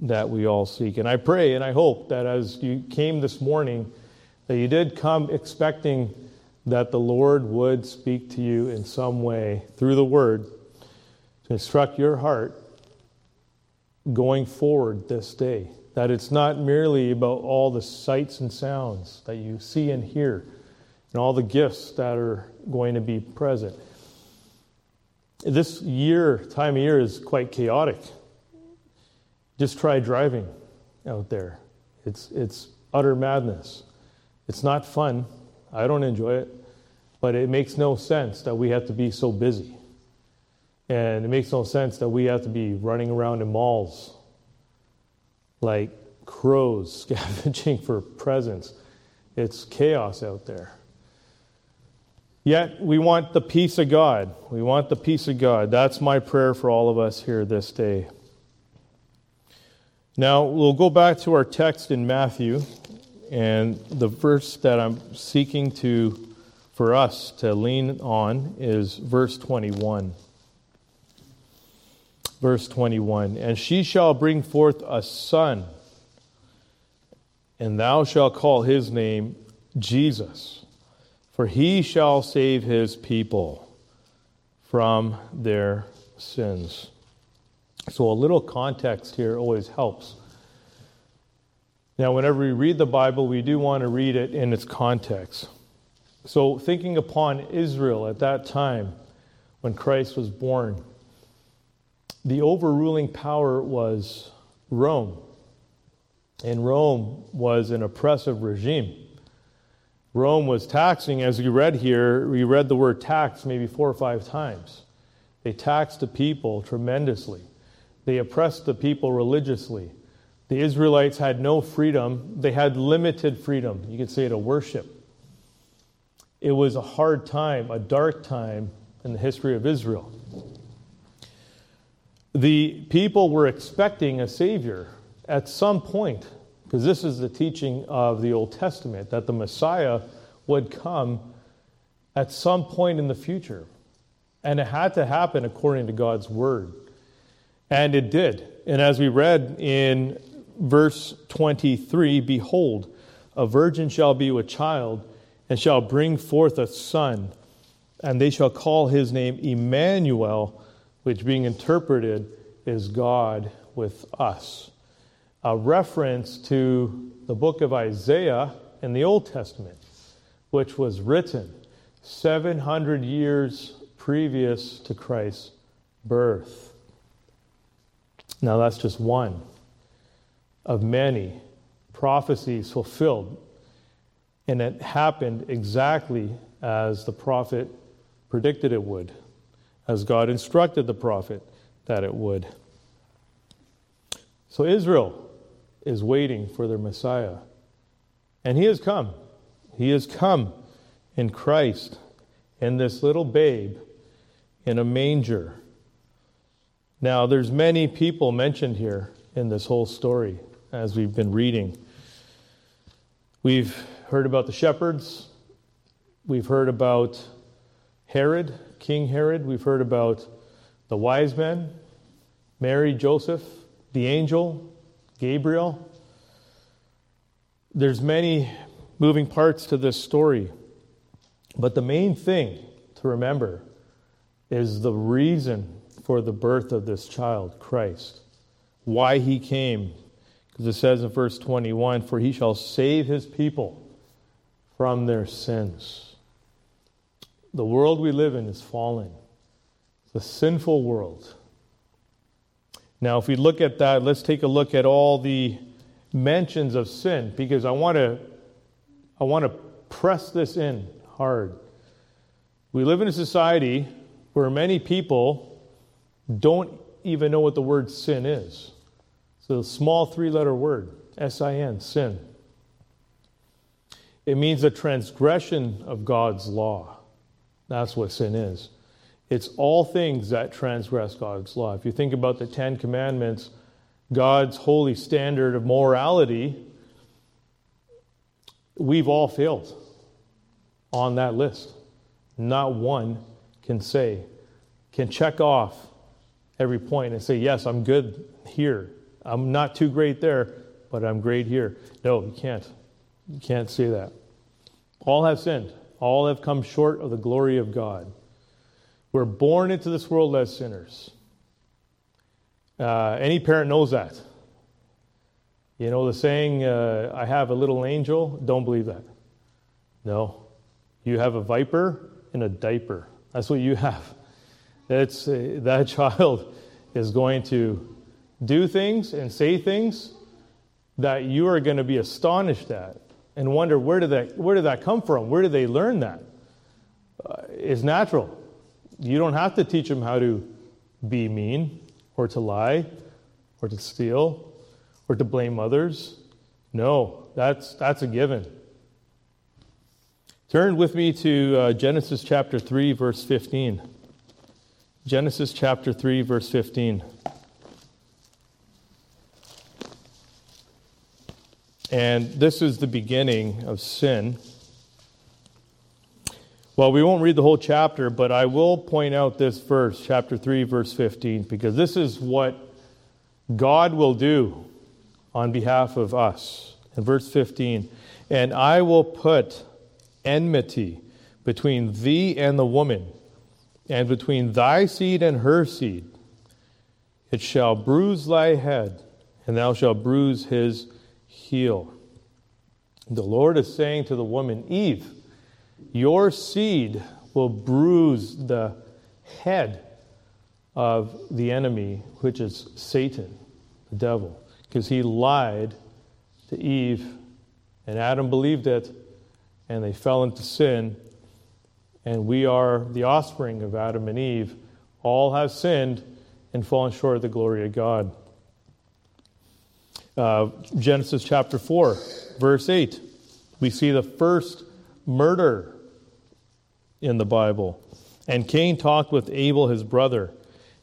that 0.00 0.28
we 0.28 0.46
all 0.46 0.66
seek. 0.66 0.98
And 0.98 1.08
I 1.08 1.16
pray 1.16 1.54
and 1.54 1.64
I 1.64 1.72
hope 1.72 2.08
that 2.08 2.26
as 2.26 2.62
you 2.62 2.84
came 2.90 3.20
this 3.20 3.40
morning, 3.40 3.90
that 4.46 4.56
you 4.56 4.68
did 4.68 4.96
come 4.96 5.28
expecting 5.30 6.14
that 6.66 6.90
the 6.90 7.00
Lord 7.00 7.44
would 7.44 7.84
speak 7.84 8.30
to 8.30 8.40
you 8.40 8.68
in 8.68 8.84
some 8.84 9.22
way 9.22 9.62
through 9.76 9.94
the 9.94 10.04
word 10.04 10.46
to 11.44 11.52
instruct 11.52 11.98
your 11.98 12.16
heart 12.16 12.54
going 14.12 14.46
forward 14.46 15.08
this 15.08 15.34
day. 15.34 15.68
That 15.94 16.10
it's 16.10 16.30
not 16.30 16.58
merely 16.58 17.10
about 17.10 17.40
all 17.40 17.70
the 17.70 17.82
sights 17.82 18.40
and 18.40 18.52
sounds 18.52 19.22
that 19.26 19.36
you 19.36 19.58
see 19.58 19.90
and 19.90 20.04
hear 20.04 20.44
and 21.12 21.20
all 21.20 21.32
the 21.32 21.42
gifts 21.42 21.92
that 21.92 22.16
are 22.16 22.52
going 22.70 22.94
to 22.94 23.00
be 23.00 23.18
present. 23.18 23.74
This 25.44 25.80
year, 25.82 26.38
time 26.50 26.76
of 26.76 26.82
year, 26.82 27.00
is 27.00 27.18
quite 27.18 27.50
chaotic. 27.50 27.98
Just 29.58 29.78
try 29.78 29.98
driving 29.98 30.48
out 31.06 31.28
there. 31.28 31.58
It's, 32.04 32.30
it's 32.30 32.68
utter 32.94 33.14
madness. 33.14 33.82
It's 34.46 34.62
not 34.62 34.86
fun. 34.86 35.26
I 35.72 35.86
don't 35.86 36.02
enjoy 36.02 36.34
it. 36.34 36.48
But 37.20 37.34
it 37.34 37.48
makes 37.48 37.76
no 37.76 37.96
sense 37.96 38.42
that 38.42 38.54
we 38.54 38.70
have 38.70 38.86
to 38.86 38.92
be 38.92 39.10
so 39.10 39.32
busy. 39.32 39.74
And 40.88 41.24
it 41.24 41.28
makes 41.28 41.52
no 41.52 41.64
sense 41.64 41.98
that 41.98 42.08
we 42.08 42.24
have 42.24 42.42
to 42.42 42.48
be 42.48 42.74
running 42.74 43.10
around 43.10 43.42
in 43.42 43.52
malls 43.52 44.16
like 45.60 45.90
crows 46.24 47.02
scavenging 47.02 47.78
for 47.78 48.00
presents. 48.00 48.74
It's 49.36 49.64
chaos 49.64 50.22
out 50.22 50.46
there. 50.46 50.72
Yet 52.44 52.80
we 52.80 52.98
want 52.98 53.32
the 53.32 53.40
peace 53.40 53.76
of 53.78 53.90
God. 53.90 54.34
We 54.50 54.62
want 54.62 54.88
the 54.88 54.96
peace 54.96 55.28
of 55.28 55.38
God. 55.38 55.70
That's 55.70 56.00
my 56.00 56.18
prayer 56.18 56.54
for 56.54 56.70
all 56.70 56.88
of 56.88 56.98
us 56.98 57.22
here 57.22 57.44
this 57.44 57.72
day. 57.72 58.08
Now, 60.20 60.42
we'll 60.42 60.72
go 60.72 60.90
back 60.90 61.18
to 61.18 61.34
our 61.34 61.44
text 61.44 61.92
in 61.92 62.04
Matthew, 62.04 62.62
and 63.30 63.76
the 63.88 64.08
verse 64.08 64.56
that 64.56 64.80
I'm 64.80 65.14
seeking 65.14 65.70
to 65.76 66.34
for 66.74 66.92
us 66.92 67.30
to 67.38 67.54
lean 67.54 68.00
on 68.00 68.56
is 68.58 68.96
verse 68.96 69.38
21. 69.38 70.12
Verse 72.40 72.66
21 72.66 73.36
And 73.36 73.56
she 73.56 73.84
shall 73.84 74.12
bring 74.12 74.42
forth 74.42 74.82
a 74.88 75.04
son, 75.04 75.66
and 77.60 77.78
thou 77.78 78.02
shalt 78.02 78.34
call 78.34 78.62
his 78.62 78.90
name 78.90 79.36
Jesus, 79.78 80.64
for 81.32 81.46
he 81.46 81.80
shall 81.80 82.22
save 82.22 82.64
his 82.64 82.96
people 82.96 83.72
from 84.64 85.16
their 85.32 85.84
sins. 86.16 86.90
So, 87.90 88.10
a 88.10 88.12
little 88.12 88.40
context 88.40 89.14
here 89.14 89.38
always 89.38 89.68
helps. 89.68 90.16
Now, 91.98 92.12
whenever 92.12 92.40
we 92.40 92.52
read 92.52 92.78
the 92.78 92.86
Bible, 92.86 93.26
we 93.26 93.42
do 93.42 93.58
want 93.58 93.80
to 93.82 93.88
read 93.88 94.14
it 94.14 94.34
in 94.34 94.52
its 94.52 94.64
context. 94.64 95.48
So, 96.24 96.58
thinking 96.58 96.96
upon 96.96 97.40
Israel 97.46 98.06
at 98.06 98.18
that 98.18 98.46
time 98.46 98.92
when 99.62 99.74
Christ 99.74 100.16
was 100.16 100.28
born, 100.28 100.84
the 102.24 102.42
overruling 102.42 103.08
power 103.08 103.62
was 103.62 104.30
Rome. 104.70 105.18
And 106.44 106.64
Rome 106.64 107.24
was 107.32 107.70
an 107.70 107.82
oppressive 107.82 108.42
regime. 108.42 108.94
Rome 110.14 110.46
was 110.46 110.66
taxing, 110.66 111.22
as 111.22 111.38
we 111.38 111.48
read 111.48 111.76
here, 111.76 112.28
we 112.28 112.44
read 112.44 112.68
the 112.68 112.76
word 112.76 113.00
tax 113.00 113.44
maybe 113.44 113.66
four 113.66 113.88
or 113.88 113.94
five 113.94 114.26
times. 114.26 114.82
They 115.42 115.52
taxed 115.52 116.00
the 116.00 116.06
people 116.06 116.62
tremendously, 116.62 117.42
they 118.08 118.16
oppressed 118.16 118.64
the 118.64 118.72
people 118.72 119.12
religiously. 119.12 119.90
The 120.48 120.58
Israelites 120.58 121.18
had 121.18 121.42
no 121.42 121.60
freedom, 121.60 122.36
they 122.40 122.52
had 122.52 122.74
limited 122.74 123.38
freedom, 123.38 123.84
you 123.86 123.98
could 123.98 124.08
say, 124.08 124.26
to 124.26 124.38
worship. 124.38 124.86
It 126.40 126.52
was 126.52 126.74
a 126.74 126.80
hard 126.80 127.26
time, 127.26 127.70
a 127.70 127.78
dark 127.78 128.22
time 128.22 128.70
in 129.04 129.12
the 129.12 129.18
history 129.18 129.54
of 129.54 129.66
Israel. 129.66 130.10
The 132.34 132.86
people 132.88 133.28
were 133.28 133.46
expecting 133.46 134.22
a 134.22 134.26
Savior 134.26 134.86
at 135.28 135.46
some 135.46 135.82
point, 135.82 136.26
because 136.64 136.82
this 136.82 137.04
is 137.04 137.18
the 137.18 137.28
teaching 137.28 137.84
of 137.88 138.22
the 138.22 138.32
Old 138.32 138.52
Testament, 138.52 139.10
that 139.10 139.26
the 139.26 139.34
Messiah 139.34 140.00
would 140.46 140.70
come 140.70 141.20
at 142.16 142.32
some 142.32 142.64
point 142.64 142.98
in 142.98 143.06
the 143.06 143.14
future. 143.14 143.66
And 144.42 144.60
it 144.60 144.68
had 144.68 144.94
to 144.94 145.04
happen 145.04 145.44
according 145.44 145.88
to 145.88 145.92
God's 145.92 146.30
word. 146.30 146.72
And 147.70 147.94
it 147.94 148.10
did. 148.10 148.48
And 148.66 148.80
as 148.80 148.98
we 148.98 149.08
read 149.08 149.56
in 149.58 150.18
verse 150.58 151.14
23 151.28 152.20
Behold, 152.20 152.94
a 153.36 153.46
virgin 153.46 153.88
shall 153.88 154.14
be 154.14 154.30
with 154.30 154.48
child 154.48 155.06
and 155.48 155.58
shall 155.58 155.80
bring 155.80 156.16
forth 156.16 156.58
a 156.58 156.66
son, 156.66 157.32
and 158.02 158.20
they 158.20 158.30
shall 158.30 158.50
call 158.50 158.88
his 158.88 159.12
name 159.12 159.38
Emmanuel, 159.38 160.62
which 161.04 161.24
being 161.24 161.44
interpreted 161.44 162.30
is 162.66 162.88
God 162.88 163.50
with 163.74 164.04
us. 164.18 164.70
A 165.44 165.56
reference 165.56 166.36
to 166.38 167.12
the 167.26 167.34
book 167.34 167.60
of 167.60 167.72
Isaiah 167.72 168.54
in 168.82 168.92
the 168.92 169.04
Old 169.04 169.26
Testament, 169.26 169.78
which 170.50 170.76
was 170.76 171.00
written 171.00 171.54
700 172.02 173.04
years 173.04 173.74
previous 173.96 174.78
to 174.80 174.94
Christ's 174.94 175.52
birth. 176.04 176.67
Now, 178.40 178.58
that's 178.58 178.78
just 178.78 179.00
one 179.00 179.42
of 180.64 180.82
many 180.82 181.40
prophecies 181.92 182.70
fulfilled 182.70 183.42
and 184.48 184.62
it 184.62 184.80
happened 184.80 185.44
exactly 185.48 186.30
as 186.62 187.04
the 187.04 187.12
prophet 187.12 187.68
predicted 188.30 188.72
it 188.72 188.82
would, 188.82 189.12
as 189.86 190.04
God 190.04 190.30
instructed 190.30 190.86
the 190.86 190.94
prophet 190.94 191.42
that 191.84 192.02
it 192.02 192.14
would. 192.14 192.46
So 194.48 194.64
Israel 194.64 195.30
is 195.84 196.02
waiting 196.02 196.48
for 196.48 196.66
their 196.66 196.78
Messiah. 196.78 197.36
And 198.42 198.56
he 198.56 198.64
has 198.64 198.80
come. 198.80 199.12
He 199.76 199.90
has 199.90 200.06
come 200.06 200.54
in 201.16 201.30
Christ, 201.30 201.98
in 202.60 202.78
this 202.78 203.02
little 203.02 203.24
babe 203.24 203.76
in 204.64 204.78
a 204.78 204.84
manger. 204.84 205.57
Now, 207.00 207.26
there's 207.26 207.52
many 207.52 207.86
people 207.86 208.32
mentioned 208.32 208.76
here 208.76 209.12
in 209.36 209.48
this 209.48 209.66
whole 209.66 209.86
story 209.86 210.40
as 210.72 210.96
we've 210.96 211.14
been 211.14 211.30
reading. 211.30 211.76
We've 213.44 213.76
heard 214.08 214.26
about 214.26 214.46
the 214.46 214.52
shepherds. 214.52 215.28
We've 216.26 216.46
heard 216.46 216.68
about 216.68 217.24
Herod, 218.06 218.52
King 218.80 219.06
Herod. 219.06 219.46
We've 219.46 219.62
heard 219.62 219.80
about 219.80 220.26
the 220.88 220.96
wise 220.96 221.36
men, 221.36 221.72
Mary, 222.58 222.94
Joseph, 222.94 223.44
the 223.92 224.06
angel, 224.06 224.76
Gabriel. 225.20 225.88
There's 227.72 228.00
many 228.00 228.50
moving 228.98 229.28
parts 229.28 229.66
to 229.66 229.76
this 229.76 230.02
story. 230.02 230.50
But 231.56 231.76
the 231.76 231.82
main 231.82 232.16
thing 232.16 232.58
to 232.96 233.06
remember 233.06 233.62
is 234.50 234.80
the 234.80 234.92
reason 234.92 235.77
for 236.08 236.22
the 236.22 236.32
birth 236.32 236.72
of 236.72 236.86
this 236.86 237.06
child, 237.06 237.58
Christ. 237.60 238.20
Why 238.84 239.18
he 239.18 239.38
came. 239.38 239.92
Because 240.50 240.66
it 240.66 240.72
says 240.72 241.02
in 241.02 241.10
verse 241.10 241.38
21 241.38 242.00
For 242.00 242.18
he 242.18 242.32
shall 242.32 242.54
save 242.54 243.04
his 243.04 243.26
people 243.26 243.86
from 244.78 245.04
their 245.04 245.26
sins. 245.26 246.16
The 247.52 247.64
world 247.64 248.00
we 248.00 248.10
live 248.10 248.34
in 248.34 248.46
is 248.48 248.62
fallen, 248.62 249.10
it's 250.06 250.14
a 250.14 250.26
sinful 250.26 250.82
world. 250.82 251.34
Now, 253.02 253.18
if 253.18 253.28
we 253.28 253.36
look 253.36 253.60
at 253.60 253.76
that, 253.78 254.02
let's 254.02 254.22
take 254.22 254.42
a 254.42 254.48
look 254.48 254.74
at 254.74 254.86
all 254.86 255.18
the 255.18 255.58
mentions 256.14 256.74
of 256.74 256.88
sin 256.88 257.34
because 257.36 257.66
I 257.66 257.70
want 257.70 257.96
to 257.96 258.18
I 259.20 259.24
want 259.24 259.42
to 259.42 259.50
press 259.90 260.30
this 260.30 260.56
in 260.56 260.88
hard. 261.06 261.58
We 262.72 262.84
live 262.84 263.02
in 263.02 263.08
a 263.08 263.12
society 263.12 263.86
where 264.32 264.48
many 264.48 264.78
people 264.78 265.47
don't 266.36 266.70
even 267.04 267.32
know 267.32 267.40
what 267.40 267.54
the 267.54 267.62
word 267.62 267.90
sin 267.90 268.26
is. 268.26 268.72
It's 269.38 269.50
a 269.50 269.64
small 269.64 270.06
three 270.06 270.30
letter 270.30 270.54
word, 270.54 270.90
S 271.16 271.40
I 271.40 271.54
N, 271.54 271.80
sin. 271.80 272.20
It 274.26 274.36
means 274.36 274.62
a 274.62 274.70
transgression 274.70 275.82
of 275.86 276.04
God's 276.04 276.48
law. 276.48 276.98
That's 277.68 277.96
what 277.96 278.12
sin 278.12 278.34
is. 278.34 278.68
It's 279.30 279.48
all 279.56 279.84
things 279.84 280.30
that 280.30 280.52
transgress 280.52 281.14
God's 281.14 281.56
law. 281.56 281.74
If 281.74 281.84
you 281.84 281.92
think 281.92 282.12
about 282.12 282.38
the 282.38 282.46
Ten 282.46 282.76
Commandments, 282.76 283.50
God's 284.12 284.56
holy 284.56 284.94
standard 284.94 285.54
of 285.54 285.64
morality, 285.64 286.64
we've 288.76 289.08
all 289.08 289.28
failed 289.28 289.74
on 290.92 291.16
that 291.16 291.34
list. 291.34 291.72
Not 292.36 292.74
one 292.74 293.22
can 293.62 293.80
say, 293.80 294.22
can 294.92 295.10
check 295.10 295.40
off 295.40 295.87
every 296.58 296.78
point 296.78 297.12
and 297.12 297.22
say, 297.22 297.36
Yes, 297.36 297.66
I'm 297.66 297.84
good 297.84 298.24
here. 298.46 298.90
I'm 299.22 299.52
not 299.52 299.74
too 299.74 299.88
great 299.88 300.20
there, 300.20 300.64
but 300.90 301.04
I'm 301.04 301.20
great 301.20 301.46
here. 301.46 301.76
No, 302.04 302.22
you 302.24 302.32
can't. 302.32 302.66
You 303.28 303.40
can't 303.40 303.68
say 303.68 303.88
that. 303.90 304.12
All 305.00 305.24
have 305.24 305.38
sinned, 305.38 305.72
all 306.00 306.26
have 306.26 306.42
come 306.42 306.62
short 306.62 307.00
of 307.00 307.10
the 307.10 307.16
glory 307.16 307.58
of 307.58 307.72
God. 307.72 308.12
We're 309.12 309.24
born 309.24 309.70
into 309.70 309.90
this 309.90 310.10
world 310.10 310.36
as 310.36 310.54
sinners. 310.56 311.10
Uh, 312.78 313.16
any 313.20 313.40
parent 313.40 313.68
knows 313.68 313.90
that. 313.90 314.20
You 315.78 315.90
know 315.90 316.06
the 316.06 316.12
saying, 316.12 316.64
uh, 316.64 317.12
I 317.14 317.24
have 317.24 317.50
a 317.50 317.54
little 317.54 317.84
angel? 317.84 318.36
Don't 318.44 318.64
believe 318.64 318.86
that. 318.86 319.04
No. 320.04 320.46
You 321.04 321.18
have 321.18 321.34
a 321.36 321.40
viper 321.40 322.10
in 322.34 322.42
a 322.42 322.48
diaper. 322.48 323.08
That's 323.32 323.48
what 323.48 323.60
you 323.60 323.76
have. 323.76 324.14
Uh, 324.90 325.04
that 325.04 325.84
child 325.88 326.54
is 326.94 327.10
going 327.10 327.42
to 327.42 327.96
do 328.44 328.66
things 328.66 329.12
and 329.12 329.30
say 329.30 329.58
things 329.58 330.14
that 330.96 331.24
you 331.24 331.46
are 331.46 331.60
going 331.60 331.76
to 331.76 331.84
be 331.84 331.98
astonished 331.98 332.70
at 332.70 333.00
and 333.36 333.52
wonder 333.52 333.78
where 333.78 334.00
did 334.00 334.10
that, 334.10 334.36
where 334.36 334.54
did 334.54 334.64
that 334.64 334.82
come 334.82 335.02
from? 335.02 335.30
Where 335.30 335.42
did 335.42 335.52
they 335.52 335.66
learn 335.66 336.00
that? 336.00 336.22
Uh, 337.24 337.42
it's 337.50 337.82
natural. 337.82 338.36
You 338.98 339.18
don't 339.18 339.34
have 339.34 339.54
to 339.56 339.64
teach 339.64 339.88
them 339.88 340.02
how 340.02 340.18
to 340.18 340.46
be 341.08 341.28
mean 341.28 341.80
or 342.16 342.26
to 342.28 342.40
lie 342.40 342.86
or 343.62 343.68
to 343.68 343.78
steal 343.78 344.52
or 345.08 345.14
to 345.16 345.24
blame 345.24 345.58
others. 345.58 346.18
No, 346.72 347.26
that's, 347.36 347.74
that's 347.74 348.02
a 348.02 348.06
given. 348.06 348.46
Turn 350.48 350.76
with 350.76 350.94
me 350.94 351.12
to 351.12 351.56
uh, 351.56 351.72
Genesis 351.74 352.24
chapter 352.24 352.58
3, 352.58 352.92
verse 352.92 353.22
15. 353.22 353.82
Genesis 355.08 355.54
chapter 355.54 355.94
3, 355.94 356.20
verse 356.20 356.50
15. 356.50 357.02
And 361.90 362.30
this 362.34 362.60
is 362.60 362.76
the 362.76 362.86
beginning 362.86 363.64
of 363.64 363.80
sin. 363.80 364.36
Well, 366.76 366.92
we 366.92 367.02
won't 367.02 367.22
read 367.22 367.36
the 367.36 367.42
whole 367.42 367.56
chapter, 367.56 368.10
but 368.10 368.30
I 368.30 368.44
will 368.44 368.76
point 368.76 369.14
out 369.14 369.38
this 369.38 369.58
verse, 369.58 370.04
chapter 370.04 370.36
3, 370.36 370.64
verse 370.64 370.92
15, 370.92 371.44
because 371.44 371.74
this 371.74 371.96
is 371.96 372.20
what 372.20 372.54
God 373.56 373.94
will 373.94 374.12
do 374.12 374.66
on 375.34 375.52
behalf 375.52 375.96
of 375.96 376.14
us. 376.14 376.76
In 376.98 377.04
verse 377.04 377.32
15, 377.32 377.88
and 378.28 378.52
I 378.52 378.82
will 378.82 379.04
put 379.04 379.64
enmity 380.26 381.00
between 381.44 381.94
thee 381.94 382.36
and 382.36 382.58
the 382.58 382.66
woman, 382.66 383.10
and 383.88 384.08
between 384.08 384.52
thy 384.52 384.86
seed 384.86 385.22
and 385.22 385.40
her 385.40 385.64
seed. 385.64 386.10
It 387.30 387.40
shall 387.40 387.74
bruise 387.74 388.26
thy 388.26 388.54
head, 388.54 389.02
and 389.46 389.56
thou 389.56 389.74
shalt 389.74 390.02
bruise 390.02 390.46
his 390.46 390.86
heel. 391.26 391.92
The 393.10 393.22
Lord 393.22 393.56
is 393.56 393.72
saying 393.74 394.04
to 394.06 394.16
the 394.16 394.24
woman, 394.24 394.64
Eve, 394.68 395.06
your 395.92 396.30
seed 396.30 397.02
will 397.34 397.48
bruise 397.48 398.36
the 398.36 398.74
head 399.42 399.84
of 400.74 401.18
the 401.30 401.50
enemy, 401.50 402.02
which 402.20 402.40
is 402.40 402.68
Satan, 402.76 403.38
the 403.90 403.96
devil 403.96 404.38
because 404.68 404.88
he 404.88 405.02
lied 405.02 405.74
to 406.48 406.60
Eve, 406.60 407.04
and 407.86 407.98
Adam 407.98 408.28
believed 408.28 408.66
it, 408.66 408.90
and 409.68 409.82
they 409.82 409.92
fell 409.92 410.22
into 410.22 410.42
sin. 410.42 410.96
And 412.08 412.24
we 412.24 412.46
are 412.46 412.86
the 412.92 413.02
offspring 413.02 413.60
of 413.60 413.74
Adam 413.74 414.08
and 414.08 414.18
Eve. 414.18 414.54
All 415.02 415.34
have 415.34 415.50
sinned 415.50 416.02
and 416.54 416.66
fallen 416.66 416.90
short 416.90 417.16
of 417.16 417.22
the 417.22 417.28
glory 417.28 417.66
of 417.66 417.72
God. 417.72 418.16
Uh, 420.16 420.48
Genesis 420.78 421.22
chapter 421.22 421.58
4, 421.58 421.98
verse 422.40 422.70
8. 422.70 422.98
We 423.60 423.68
see 423.68 423.90
the 423.90 424.02
first 424.02 424.64
murder 425.04 425.76
in 427.02 427.18
the 427.18 427.26
Bible. 427.26 427.78
And 428.26 428.48
Cain 428.48 428.78
talked 428.78 429.12
with 429.12 429.28
Abel, 429.30 429.68
his 429.68 429.84
brother. 429.84 430.32